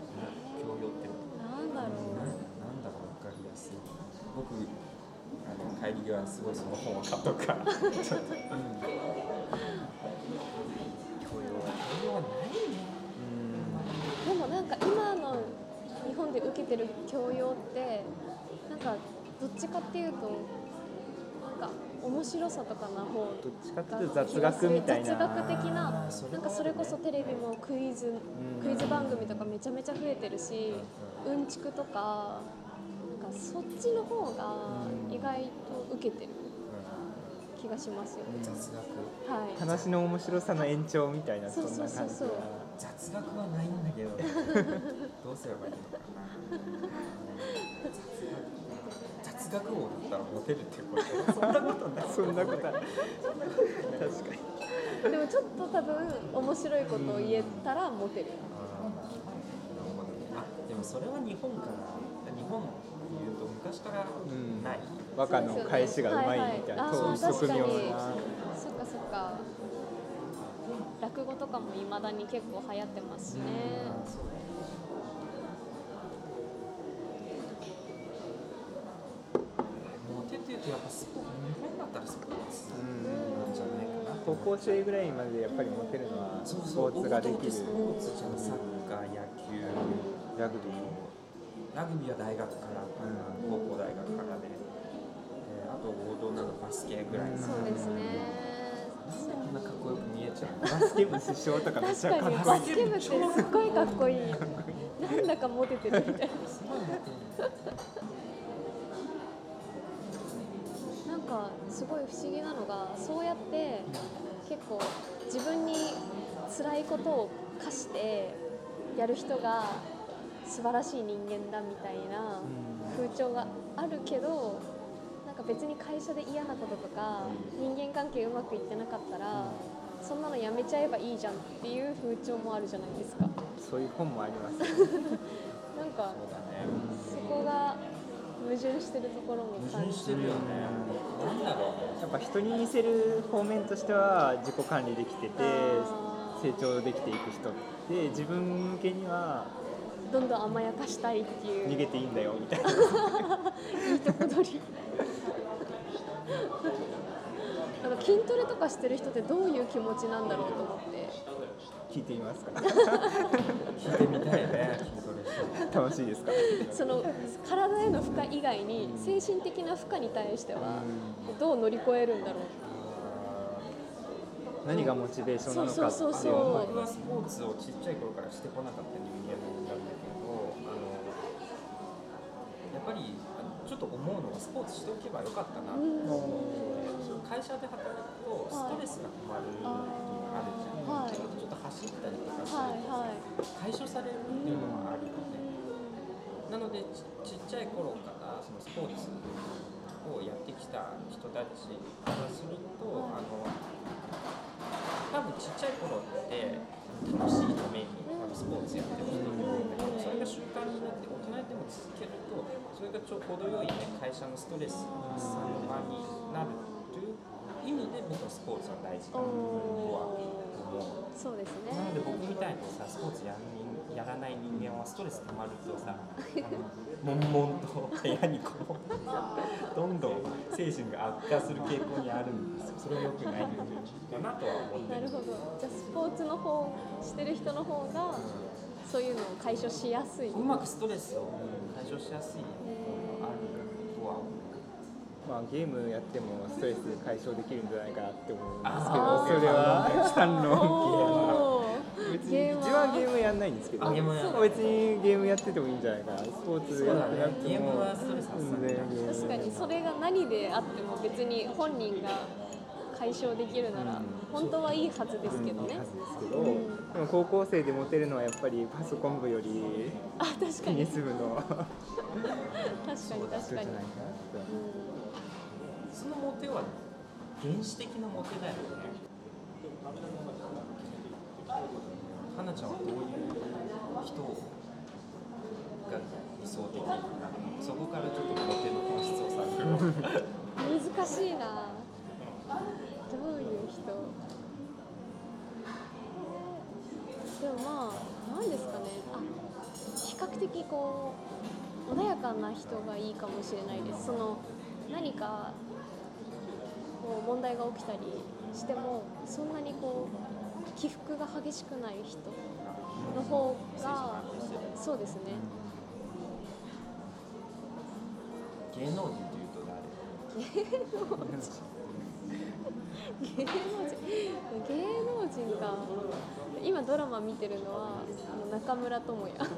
[0.57, 1.05] 教養って
[1.37, 3.77] なんだろなうなんだろう分かりやすい
[4.33, 4.53] 僕
[5.49, 7.59] あの帰り際にすごいその本を買っとくから。
[7.65, 7.71] 教
[11.41, 12.77] 養は教養はないね
[14.27, 15.41] でもなんか今の
[16.07, 18.03] 日本で受けてる教養って
[18.69, 18.95] なんか
[19.39, 20.17] どっちかっていうと
[21.59, 21.69] なんか
[22.03, 25.05] 面白さとかな方どっちかっていうと雑学みたいな。
[25.07, 26.41] 雑学的ななん。
[26.41, 28.13] かそれこそテレビもクイズ
[28.63, 30.73] クイズ番組とかめちゃめちゃ増えてるし
[31.25, 31.45] うん。
[31.47, 32.41] ちくとか
[33.31, 36.31] かそっちの方が意外と受けてる
[37.59, 38.39] 気がしますよね。
[38.41, 38.77] 雑学。
[39.31, 39.59] はい。
[39.59, 42.09] 話の面白さの延長みたいなそんな感じそうそう。
[42.09, 42.33] そうが
[42.77, 44.09] 雑学はないんだけど
[45.25, 46.57] どうすればいいのかな。
[49.23, 49.49] 雑学。
[49.49, 52.05] 雑学王だったらモテるっていうことそんなことない。
[52.13, 52.85] そんなことは確か
[55.05, 55.11] に。
[55.11, 55.95] でもちょっと多分
[56.33, 58.25] 面白いことを言えたらモテる。
[58.53, 61.73] あーなるほどねあでもそれは日本かな
[62.35, 62.61] 日本
[63.15, 64.05] いうと昔から
[64.63, 64.79] ない、
[65.15, 66.83] 和歌の返しがうまいみたいな。
[66.83, 69.39] はいはいなそっかそっか。
[70.99, 73.43] 落語とかも未だに結構流行ってますしね。
[80.13, 84.17] モテっていうとやっぱスポーツ日本だったらスポーツうんなんじゃないかな。
[84.25, 87.51] 高校生ぐらいまでやっぱりモテるのはスそうそうポーツができる。
[87.51, 88.37] スポーツじゃん。
[88.37, 88.57] サッ
[88.89, 89.13] カー野
[89.47, 89.63] 球
[90.39, 91.06] ラグビー
[91.77, 92.81] ラグビーは大学から、
[93.47, 98.01] 高校大学からで、えーあと王道なのバスケぐらいそうですね。
[99.29, 100.61] なんでこんなかっこよく見えちゃうの？
[100.61, 103.13] バスケ部主将とかめっちゃ確かにかっこいいバスケ部ってすっ
[103.53, 104.17] ごいかっこいい。
[104.17, 106.33] なんだかモテてるみたいな。
[111.11, 113.81] なんかすごい不思議なのがそうやって
[114.49, 114.81] 結構
[115.25, 115.93] 自分に
[116.57, 117.29] 辛いことを
[117.63, 118.33] 課して
[118.97, 119.65] やる人が
[120.47, 122.41] 素晴らしい人間だみたいな
[122.95, 124.59] 風潮があるけど
[125.25, 127.27] なんか別に会社で嫌なこととか
[127.59, 129.51] 人間関係うまくいってなかったら
[130.01, 133.27] そんなのやめちゃえばいいじゃんっていう風潮もあるじゃないですか。
[133.57, 134.59] そういう本もあります。
[135.77, 136.13] なんか
[137.11, 137.75] そこが
[138.43, 140.33] 矛盾してるところも矛感じ盾してるよね。
[141.25, 142.01] なんだろうね。
[142.01, 145.33] やっぱ人に似せる方面としては自己管理できてて
[146.41, 147.49] 成長できていく人
[147.89, 149.45] で自分向けには
[150.11, 151.69] どんどん甘やかしたいっていう。
[151.69, 152.69] 逃げていいんだよみたいな。
[153.91, 154.61] いいとこ取り。
[157.83, 161.09] なんか筋トレとかしてる人ってどういう気持ちなんだろうと思って。
[161.91, 162.51] 聞いてみますか。
[162.59, 164.79] 聞いてみたいね。
[165.73, 166.31] 楽しいですか？
[166.71, 167.03] その
[167.47, 170.59] 体への負荷以外に精神的な負荷に対しては
[171.39, 172.43] どう乗り越えるんだろう。
[174.67, 180.27] 何がモチベーションなのかっていうそうそうそうのを僕はスポーツをちっちゃい頃からしてこなかった人間なんだけど
[180.67, 180.83] あの
[182.75, 183.19] やっぱり
[183.67, 185.83] ちょっと思うのはスポーツしておけばよかったなって。
[185.83, 186.67] 思って
[187.27, 189.83] 会社で働くとストレスが溜まるっていうの
[190.31, 191.11] があるじゃん、はい。
[191.11, 193.11] ちょっとちょっと走ったりとかするとは
[193.59, 195.35] 解消されるっていうのもあるよね、
[196.47, 199.11] なのでちちっちゃい頃からそのスポーツ
[200.07, 201.67] をやってきた人たち
[202.07, 203.43] からするとあの
[205.11, 206.63] 多分ちっちゃい頃って
[207.11, 207.96] 楽しいために
[208.37, 212.37] スポーツやってる人もいるけどそれが習慣になって大人でも続けると
[212.69, 216.53] それがちょ程よい、ね、会社のストレス発散の場になる
[216.93, 217.17] という
[217.65, 220.47] 意味で僕はスポーツは大事だとは思う。
[221.17, 223.33] そうですねなので僕みたいにさスポーツや
[223.97, 225.97] やらない人間はストレスたまるとさ
[227.05, 229.37] 悶々と部屋にこもってさ
[229.75, 230.11] どんどん
[230.51, 232.69] 精神が悪化する傾向にあるんです。
[232.69, 235.57] よそれは良くないんだなとは思ってるなるほど。
[235.59, 238.17] じゃあスポーツの方してる人の方が
[238.91, 240.29] そういうのを解消しやすい。
[240.29, 241.29] うまくストレスを
[241.75, 242.41] 解消しやすい。
[242.41, 242.47] の
[243.21, 243.39] がある
[243.99, 244.37] とは思う。
[245.27, 251.56] まあ、ゲームやってもストレス解消できるんじゃないかなって思うんですけどそれは反論
[252.13, 256.17] 別にゲーム自分はゲームやんないんですけど別にゲームやっててもいいんじゃないかな。
[256.19, 257.83] スポーツやってなくても。
[257.83, 262.27] ね確かにそれが何であっても別に本人が
[262.97, 264.05] 解消できるなら、うん。
[264.31, 265.73] 本当はいいはずですけどね。
[265.73, 266.93] いいは、ずですけど、うん。
[266.93, 273.67] でも高校生でモテるのはやっぱりパソコン部よりあ確かテニにス部の 確かに人確かに。
[275.93, 276.61] そのモテは
[277.41, 278.59] 原始的なモテだよね
[282.37, 282.93] 花ちゃんはどういう
[284.05, 285.97] 人が
[286.39, 286.77] 理想的
[287.59, 289.65] そこからちょっとモテの本質を探る、
[290.95, 291.73] 難しいな。
[293.09, 293.81] どういう人
[297.41, 297.93] でもまあ
[298.39, 298.85] 何ですかね。
[299.11, 299.19] あ
[299.97, 301.13] 比較的こ
[301.89, 304.05] う穏やかな人がいいかもしれないです。
[304.05, 304.37] その
[304.91, 305.53] 何か
[307.01, 307.99] こう問題が起きたり
[308.53, 310.36] してもそんなにこう
[310.75, 312.17] 起伏が激しくない人
[313.15, 314.23] の方が
[314.75, 315.21] そうですね。
[318.77, 319.81] 芸能人というと誰？
[323.21, 323.49] 芸能
[323.87, 323.95] 人。
[324.67, 324.71] 芸
[325.03, 325.63] 能人か。
[326.63, 329.49] 今ドラマ見てるのはあの中村智也。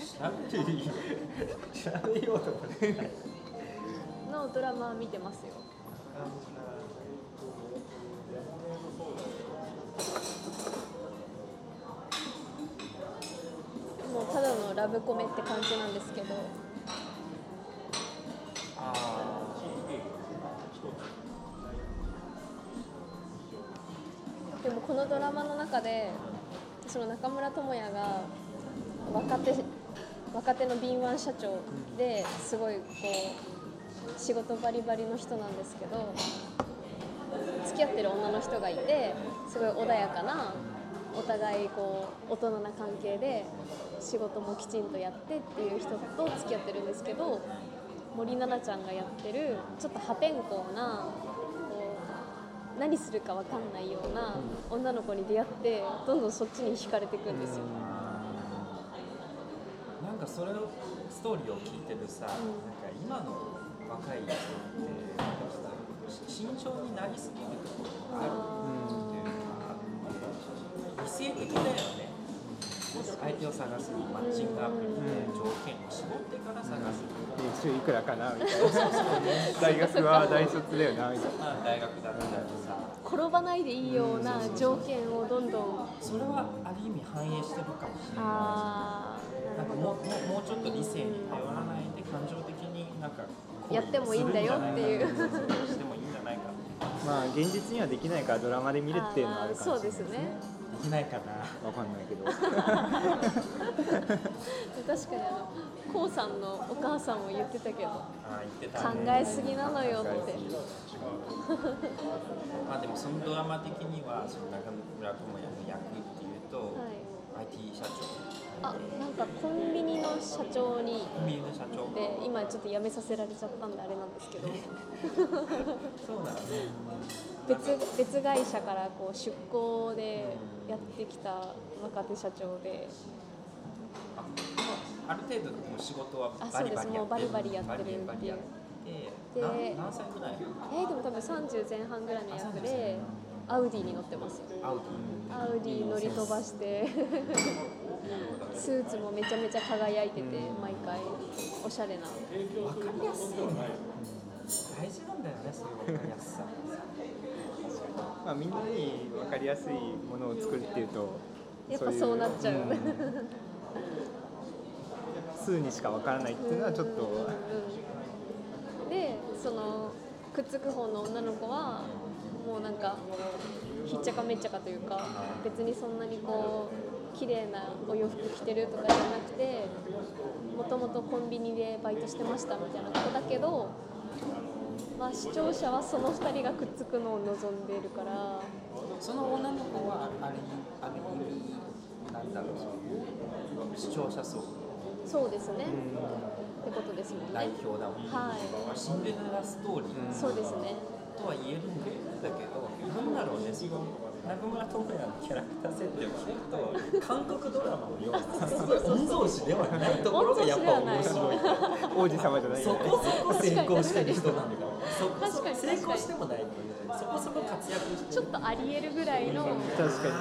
[0.00, 0.90] 調べていい
[1.72, 3.10] 調べようとかね。
[4.30, 5.54] のドラマ見てますよ
[14.12, 16.34] もうただのラブコメって感じなんですけど。
[24.62, 26.10] でもこのドラマの中で
[26.86, 28.22] その中村智也が
[29.12, 29.54] 若手
[30.34, 31.60] 若手の敏腕社長
[31.98, 32.82] ですごいこ
[34.16, 36.14] う仕事バリバリの人なんですけど
[37.66, 39.14] 付き合ってる女の人がいて
[39.48, 40.54] すごい穏やかな
[41.14, 43.44] お互いこう大人な関係で
[44.00, 45.98] 仕事もきちんとやってっていう人と
[46.38, 47.40] 付き合ってるんですけど
[48.16, 51.12] 森七菜ちゃんがやってるちょっと破天荒な
[51.70, 51.96] こ
[52.76, 54.36] う何するか分かんないような
[54.70, 57.64] 女の子に出会ってどんどんそっちに惹かれていくんですよ。
[60.02, 60.68] ーなんかそれを
[61.10, 62.42] ストーリーを聞いてるさ、なんか
[63.04, 64.38] 今の若い人って
[65.18, 65.42] なんか
[66.26, 69.24] 慎重になりすぎるところがあるっていう
[69.60, 69.76] か
[71.04, 71.99] 理性的だよね
[72.90, 77.06] 相手を探すマッチングアプリで条件を絞ってから探す
[77.62, 78.90] 月収いくらかなみたいな
[79.60, 82.26] 大学は大卒だよなみたいな大学だったり
[82.66, 82.74] さ
[83.06, 88.26] 転ばないでいいような条件をどんどんそれはある意味反映してるかもしれない
[89.56, 93.22] なんかもうもうちょっと理性に頼らないで感情的になんか
[93.70, 96.50] やってもいいんだよっていうしてもいいんじゃないか
[97.06, 100.59] まあ現実にはできないからドラマで見るっていうのはあるかもしれないですね。
[100.82, 101.44] きないかな。
[101.66, 102.24] わかんないけど。
[102.30, 102.40] 確
[105.08, 105.48] かにあの
[105.92, 109.20] こうさんのお母さんも言ってたけどああ言って考たね。
[109.20, 110.10] えすぎなのよって。
[112.68, 115.82] まあでもそのドラマ的にはその中村智也の役っ
[116.18, 117.00] ていうと、はい。
[117.40, 121.06] IT 社長あなんかコンビニの社長に。
[121.14, 121.94] コンビニの社長。
[121.94, 124.48] で今ちょっと辞めさせられちゃったんであれなんですけど。
[126.06, 126.68] そうなのね。
[127.48, 130.36] 別別会社からこう出向で
[130.68, 132.88] やってきた若手社長で。
[134.16, 134.22] あ
[135.08, 136.88] ある程度もう仕事はあバリバリやってる。
[136.88, 137.76] そうですもうバリバリやって。
[137.78, 138.60] るっていうバリバリやって
[139.34, 142.98] で何何歳ぐらいえー、でも多分30前半ぐらいの役で
[143.48, 144.38] アウディに乗ってます。
[144.38, 144.80] よアウ
[145.28, 146.88] デアウディ乗り飛ばして
[148.54, 150.26] スーツもめちゃめちゃ輝いてて
[150.60, 150.98] 毎回
[151.64, 152.02] おしゃれな。
[152.04, 153.38] ィ分かりやすい。
[153.38, 153.68] よね
[154.78, 156.44] 大事なんだよねそういう分かりやすさ。
[158.24, 161.18] まあみんなに分かりやすいものを作るっていうと
[161.68, 162.60] やっぱそうなっちゃう、うん。
[162.70, 162.78] ん
[165.38, 167.02] 数にしか分からないっていうのはちょっと。
[167.02, 167.06] う
[168.86, 169.92] んでその
[170.34, 171.84] くっつく方の女の子は
[172.44, 172.96] もうなんか
[173.86, 175.06] ひっちゃかめっちゃかというか
[175.44, 176.74] 別にそんなにこう
[177.14, 179.66] 綺麗なお洋服着てるとかじゃなくて
[180.56, 183.70] もともとコンビニでバイトしてましたみたいな子だけど、
[184.98, 188.40] まあ、視聴者はその2人がくっつくのを望んでいるから。
[189.00, 190.34] その女の子はあれ
[190.82, 191.56] ある意味
[192.12, 194.44] なんだろう視聴者層。
[195.06, 197.54] そうですね、ってことですもん代ね。
[197.64, 198.78] 表だもん、はい。
[198.78, 200.12] シンデレラストーリー。
[200.12, 200.76] そうですね。
[201.16, 201.80] とは言えるん
[202.22, 203.48] だけどなんだろうね
[204.26, 211.38] 中村智也のキャラクター設定を聞くと韓国ドラマのようなすごい御曹司ではないところがやっぱ面白い。
[211.96, 216.34] 王子様じゃないそこそこ成功してる人なんだよそこそ確かに成功してもな。
[216.36, 216.50] いのに
[216.90, 219.44] そこそこ活躍してちょっとありえるぐらいの
[219.78, 220.14] 確かに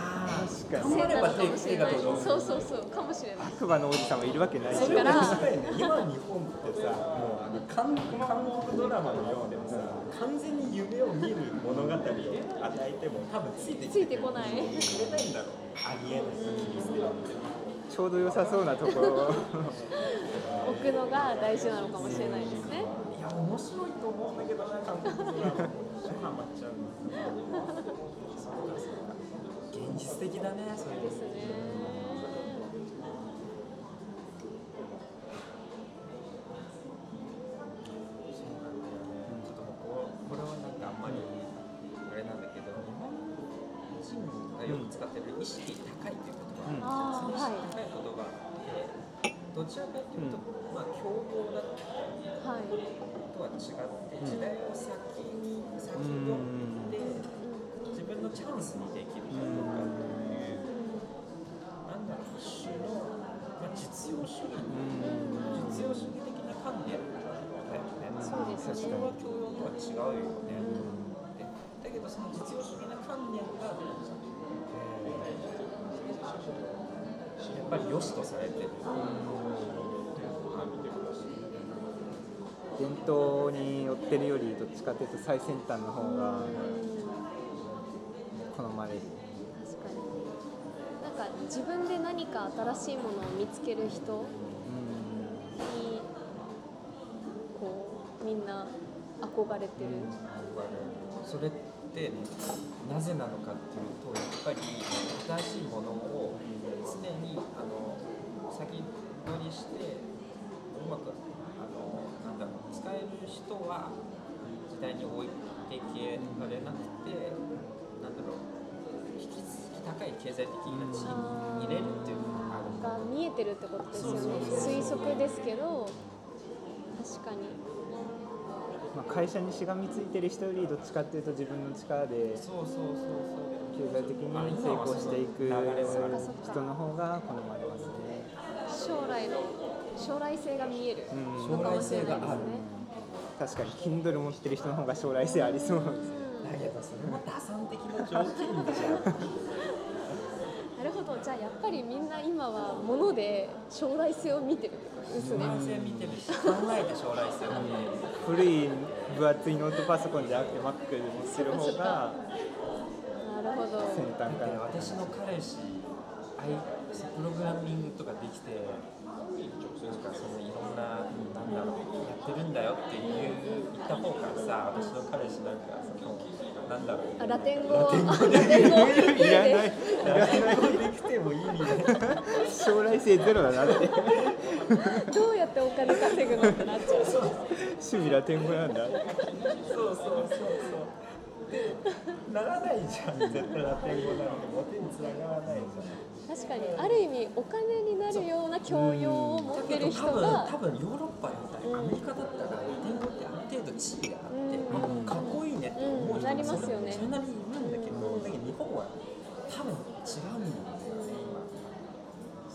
[0.47, 1.93] 確かに性なのかもしれない。
[1.93, 2.83] 手が届くそうそうそう。
[2.89, 9.57] かもしれない悪魔の王子様いるわけないからね今日本ってさもうあの韓韓国ドラマのようで
[10.19, 14.49] 完全に夢を見る物語を与えても多分ついてきついてこない。
[14.49, 16.25] くれないんだろうありえない
[16.57, 17.35] 切り捨てられてる
[17.89, 19.33] ちょうど良さそうなところ
[20.71, 22.85] 置くのが大事なのかもしれないですね。
[23.17, 25.43] いや面白いと思うんだけどな韓国ドラマハ
[26.37, 26.71] マっちゃう
[29.71, 31.29] 現実的だねそれですね
[49.55, 50.37] どちらかというと、
[50.73, 51.89] まあ強豪だったり
[53.39, 53.63] とは違って
[54.19, 54.91] 時代を先
[55.39, 56.11] に先取っ
[56.91, 56.99] て
[57.87, 60.67] 自分のチャンスにできるかどうかっていう
[61.87, 62.99] なんだろう一種の、
[63.63, 64.59] まあ、実用主義
[65.71, 67.07] 実用主義的な観点だよね
[68.19, 70.59] そうですねそれは教養とは違うよね、
[71.39, 71.55] でだ
[71.87, 76.78] けどその実用主義な観念が、えー
[77.57, 78.65] やっぱり良しとされてる。
[78.67, 78.91] っていうの
[80.55, 80.71] がある
[82.79, 86.43] 伝統に寄ってるよりどっちかというと最先端の方が
[88.55, 89.11] 好まれる確
[89.83, 89.95] かに
[91.03, 91.11] なん。
[91.13, 94.05] か自分で何か新しいものを見つける人に
[97.59, 97.87] こ
[98.21, 98.45] うみん。
[98.45, 98.65] な
[99.21, 99.69] 憧れてる、
[101.25, 101.51] それっ
[101.93, 102.09] て
[102.89, 104.57] なぜなのかっていうとやっぱり
[105.43, 106.28] 新しいものを
[107.01, 107.95] 常にあの
[108.51, 109.97] 先取りして
[110.85, 111.11] うまく
[111.55, 113.91] あのなんだろう使える人は
[114.69, 117.31] 時代に置いてけられなくて
[118.03, 121.15] なんだろう引き続き高い経済的な地位
[121.59, 124.19] に入れるっていうのがあるが見えてるってことですよね。
[124.47, 125.87] 推測ですけど
[127.03, 127.69] 確かに。
[128.95, 133.48] まあ、会社にしがみついてる人よりどっちかっていうと自分の力でそうそうそうそう
[133.79, 134.27] 経済的に
[134.59, 138.27] 成功していく人の方が好まれますね。
[138.67, 139.37] 将来の
[139.97, 141.07] 将来性が見える。
[141.13, 142.35] うんのかもしれないですね
[143.39, 143.69] 確かに
[144.03, 145.79] Kindle 持ってる人の方が将来性ありそう。
[145.79, 145.89] です
[146.51, 149.03] だけどそれも打算的な条件じゃん
[150.79, 151.17] なるほど。
[151.21, 155.39] じゃあやっぱりみんな今は物で将来性を見てるってことですね。
[155.39, 156.33] 将来性見てるし考
[156.71, 157.89] えて将来性を見てる。
[158.25, 158.69] 古い
[159.17, 162.13] 分厚いノートパソコンじゃなくて Mac で持ってる方が
[163.71, 165.57] ど先端かでら私の彼氏
[166.39, 168.65] アイプログラミングとかできて
[169.05, 171.05] なんかそのいろんな
[171.35, 173.03] なんだろうやってるんだよっていう
[173.75, 176.17] 言った方からさ私の彼氏なんかその
[176.69, 177.03] なんだろう。
[177.19, 177.73] あラテン語。
[177.73, 181.69] ラテン語ラテン語いらないできても意味ない
[182.47, 183.65] 将来性ゼロだな。
[183.65, 183.87] って
[185.11, 187.03] どうやってお金稼ぐのってなっちゃう。
[187.81, 188.85] 趣味ラテン語なんだ。
[188.85, 190.39] そうそうそうそう。
[191.08, 191.08] で
[192.31, 206.91] ならないじゃん絶対ラテン語なんてモテにつながらないじゃん確かにある意味お金になるような教養を持ってる人多分が多分ヨーロッパだったりアメリカだったらラテン語ってある程度地位があって、うんあかっこいいねって思う人うんなりますよね。
[206.93, 208.85] それそれなりにいるんだけど、だけど日本は
[209.49, 211.09] 多分違うんだよね。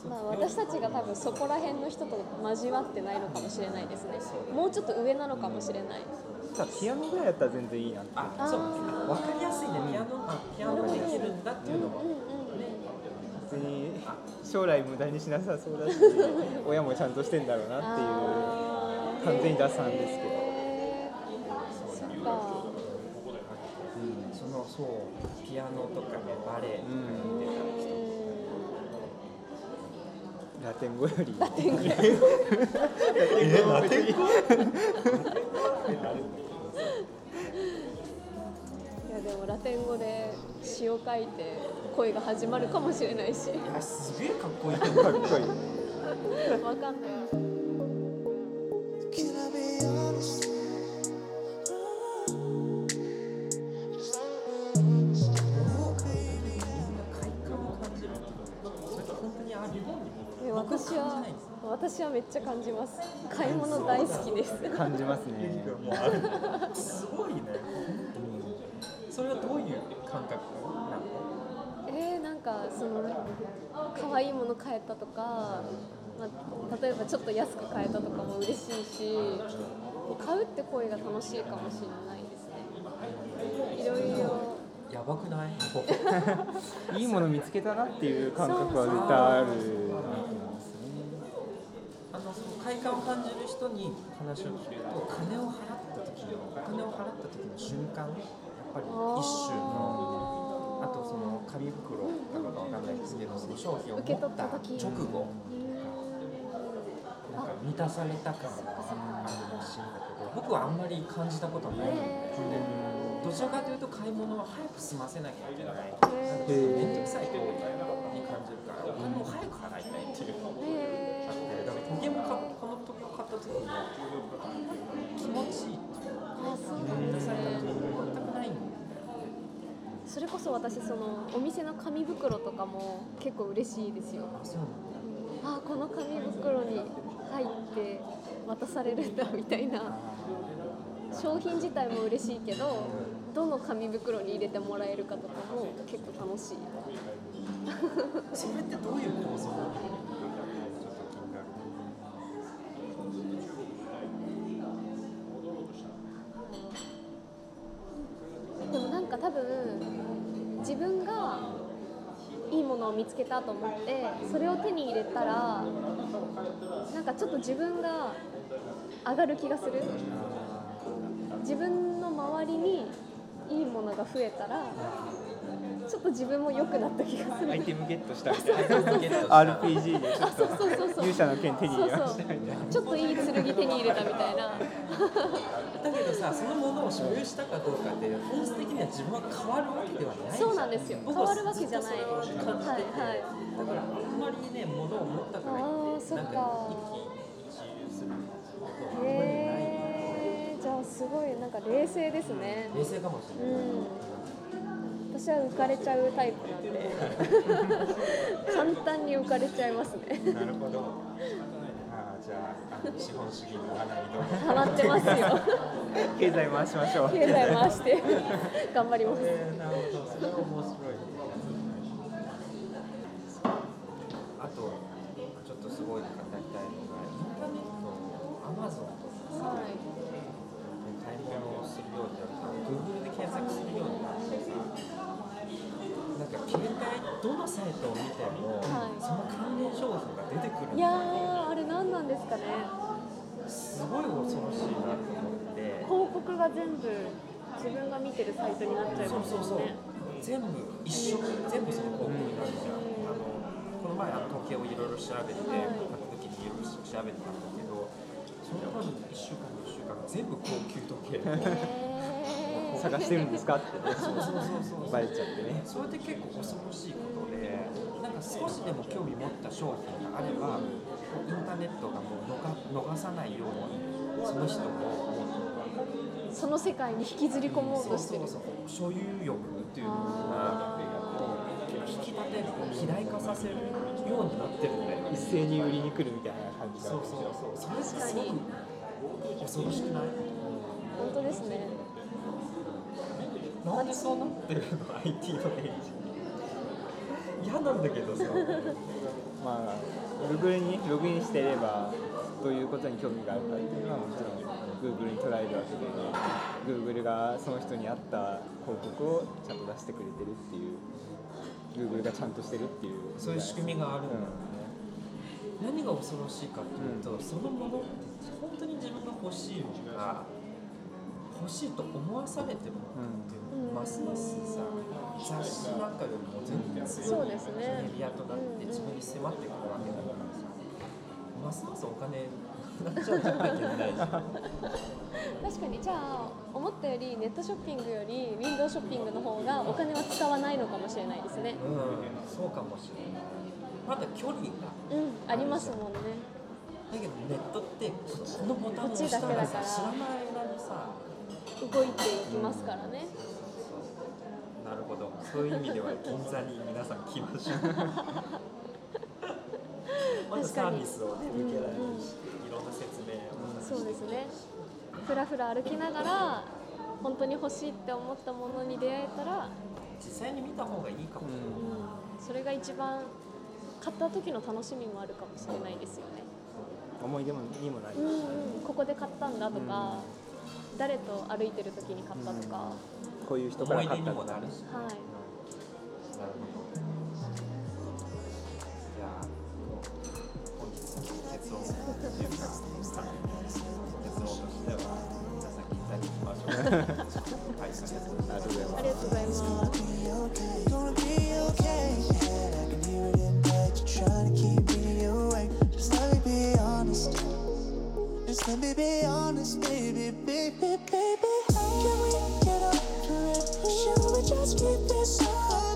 [0.09, 4.19] まあ、私たちが多分そこら辺の人と交わってないのかもしれないですね。
[4.53, 6.03] もうちょっと上なのかもしれない
[6.57, 8.63] ただピアノぐらいやったら全然いいなってあそうあ
[9.15, 9.75] 分かりやすいね。
[9.91, 12.15] ピアノあピアノができるんだっていうのも、うんうん
[13.51, 13.93] 別に
[14.43, 15.97] 将来無駄にしなさそうだし
[16.67, 20.31] 親もちゃんとしてんだろうなっていう完全に打算ですけど。
[21.93, 22.41] そっか。
[24.33, 24.87] そのそう
[25.47, 27.91] ピアノとかねバレエとかやってた
[30.65, 31.37] 人、ラテン語より。
[31.39, 31.83] ラテン語。
[33.39, 34.25] えラテン語？
[39.65, 41.59] やでもラテン語で詩を書いて
[41.97, 43.51] 恋が始まるかもしれないし。
[43.51, 45.07] いやすげえかっこいいかっこいい。
[46.63, 47.55] わかんない
[60.53, 61.25] 私は
[61.65, 63.01] 私はめっちゃ感じます。
[63.35, 64.55] 買い物大好きです。
[64.77, 65.65] 感じますね。
[66.75, 67.41] すごいね
[69.15, 69.77] それはどういう
[70.11, 71.89] 感覚なの？
[71.89, 73.05] えー、なんかその
[73.95, 75.63] 可愛いもの買えたとか、
[76.19, 79.17] まあ、例えばちょっと安く買えたとかも嬉しいし
[80.19, 82.55] 買うって行為が楽しいかもしれないですね。
[85.07, 87.01] ばくない？
[87.01, 89.47] いいもの見つけたなっていう感覚は絶対ある。
[89.47, 89.63] なと思
[90.31, 90.91] いますね
[92.13, 98.09] あのその快感を感じる人に話を聞くと金を払った時のお金を払った時の瞬間
[98.75, 105.27] ぱり一瞬のあとその紙袋かどうかわかんないですけどその商品を持受け取った直後
[107.35, 108.83] なんか満たされた感が
[109.23, 111.89] あるらしいんだけど僕はあんまり感じたことない。
[111.89, 112.05] んで
[113.25, 115.97] どちらかというと買い物は早く済ませなきゃいけない。
[116.45, 117.57] 面倒くさい行為
[118.13, 123.65] に感じるからお金を早く払いたいっていうへあってだから時計もかこの時計を買った時に
[125.17, 128.14] 気持ちいいっていうか満たされた時全くないんだよ
[130.15, 134.23] それこそ私そのお店の紙袋とかも結構嬉しいですよ。
[135.43, 136.83] あこの紙袋に
[137.33, 138.01] 入って
[138.47, 139.99] 渡されるんだみたいな。
[141.21, 142.87] 商品自体も嬉しいけど
[143.35, 146.59] どの紙袋に入れてもらえるかとかも結構楽しい。
[148.33, 149.49] それってどういう構造
[162.97, 165.65] 見つけたと思ってそれを手に入れたら
[166.95, 168.13] なんかちょっと自分が
[169.07, 169.83] 上がる気がする。
[171.41, 172.87] 自分の周りに
[173.51, 174.65] いいものが増えたら
[175.87, 177.53] ちょっと自分も良くなった気がする。
[177.53, 179.29] アイテムゲットしたみたいな。
[179.61, 180.95] RPG でちょっそうそうそうそう。
[180.95, 182.73] と勇者の剣手に入れまそうそうしたみたいな。
[182.73, 184.43] ちょっといい剣手に入れたみたいな。
[184.49, 184.59] だ
[185.93, 188.44] けどさそのものを所有したかどうかって本
[188.85, 190.99] は自分は変わるわけではないじゃそうなんですよ。
[191.05, 191.97] 変わるわけじゃない。
[192.05, 197.07] 僕はずっとそれを感じてて、はいはいだからあんまりね物を持ったからいってなんそっかか一喜
[197.49, 205.21] 一憂することはあんまりないへえじゃあすごいなんか冷静ですね冷静かもしれない、うん。
[205.21, 206.91] 私は浮かれちゃうタイプなんで。
[208.55, 210.33] 簡単に浮かれちゃいますね。
[210.33, 211.05] なるほど
[212.99, 215.41] 資本主義の穴にどうハマってますよ
[216.19, 217.11] 経済回しましょう。
[217.11, 218.03] 経済回して
[218.75, 219.23] 頑張ります。
[219.25, 220.95] えーなるほどそれは面白い
[224.41, 224.73] あと
[225.45, 226.13] ちょっとすごい語り
[226.53, 227.89] たいのがインターネット
[228.45, 228.93] アマゾン。
[229.01, 229.73] とかさ、はい。
[231.05, 234.53] 買い物をするようになった Google で検索するようになってさ
[236.15, 236.73] なんか携帯
[237.23, 239.01] どのサイトを見ても、はい。
[239.01, 241.05] その関連商品が出てくるんいやだよー。
[241.05, 241.14] あれ何なん
[242.27, 243.85] ですかね。
[243.85, 245.85] すごい恐ろしいなと思って。
[245.85, 246.89] 広告が全部
[247.59, 249.77] 自分が見てるサイトになっちゃいそうますそうそうもんね
[250.21, 250.47] 全部
[250.85, 251.19] 一緒。
[251.49, 252.51] 全部その広告になる。
[252.51, 253.21] じゃんあの
[253.83, 255.69] この前あの時計をいろいろ調べて、はい。
[255.69, 257.91] 買った時にいろいろ調べてたんだけど
[258.41, 261.21] その間に1週間2週間全部高級時計。
[261.21, 263.57] へ探してるんですか？
[263.57, 263.77] って。
[263.89, 264.91] ねそうそうそうそう。
[264.93, 265.63] バレちゃってね。
[265.65, 266.99] それって結構恐ろしいこ
[267.29, 267.69] とで
[268.03, 270.61] なんか少しでも興味持った商品があれば
[271.21, 278.27] インターネットがもう逃逃さないようにその人をもうーその世界に引きずり込もうとしてる。
[278.27, 280.79] そうそうそう所有欲っていうのが
[281.87, 288.41] 引き立てる肥大化させるようになってるんだよ一斉に売りに来るみたいな感じがそうそうそうそれす確かに
[289.03, 290.03] ごく恐ろしくない
[290.99, 291.69] 本当ですね。
[293.65, 294.67] なんでそうなってるの
[295.05, 295.73] ？IT のエイ
[297.43, 298.25] ジ嫌なんだけどさ
[299.45, 301.93] まあ Google にログインしていれば
[302.43, 304.45] どういうことに興味があるかっていうのはもちろん
[304.81, 310.77] Google に捉えるわけで Google がその人に合った広告をちゃんと出してくれてるっていう
[311.77, 312.93] Google がちゃんとしてるっていう。
[313.19, 314.27] そういう仕組みがあるんだよね。
[315.61, 317.87] う、何が恐ろしいかっていうと、そのものって
[318.41, 320.25] 本当に自分が欲しいのか
[321.45, 324.65] 欲しいと思わされてるのかっていうのがますますさ
[325.21, 330.49] 雑誌なんかよりも全然強いメディアとなって自分に迫ってくるわけだからさ
[331.45, 332.33] ますますお金
[332.83, 333.93] なっちゃうんじゃないけない
[335.45, 335.81] 確かに。
[335.81, 341.55] じゃあ思ったよりネットショッピングよりウィンドウショッピングの方がお金は使わないのかもしれないですね。
[341.63, 343.23] うんそうかもしれない。
[343.87, 344.49] まだ距離が。
[344.91, 346.19] うんありますもんね。
[346.93, 349.47] だけどネットってこのボタンを押したら。
[349.47, 350.54] さ知らない間にさ
[351.61, 353.07] 動いていきますからね。
[354.65, 355.13] なるほど。
[355.33, 357.59] そういう意味では銀座に皆さん来ましょう
[360.31, 362.17] まずサービスをね受けられるし
[362.49, 364.27] いろんな説明をそうですね。
[365.07, 366.45] ふらふら歩きながら
[367.03, 369.51] 本当に欲しいって思ったものに出会えたら、
[370.03, 371.27] 実際に見た方がいいかも。
[371.29, 371.51] しれない、う
[372.23, 373.03] ん、それが一番
[373.81, 376.23] 買った時の楽しみもあるかもしれないですよね。
[377.03, 378.63] 思い出もにもなりうんますしうん。
[378.63, 380.01] ここで買ったんだとか、
[380.79, 382.73] 誰と歩いてる時に買ったとか、
[383.29, 384.41] こういう人から買ったとかはい。
[384.41, 386.85] なるほど
[388.97, 389.27] じゃあ
[390.59, 390.99] 本日の
[391.33, 392.35] 結論というか
[394.05, 394.77] 結論としては
[397.67, 397.71] い
[398.79, 399.33] ありがとうございま
[406.95, 407.44] す.
[408.35, 411.35] Just let me be honest, baby, baby, baby.
[411.51, 412.11] Can we
[412.43, 413.47] get over it?
[413.63, 415.74] Should we just keep this up,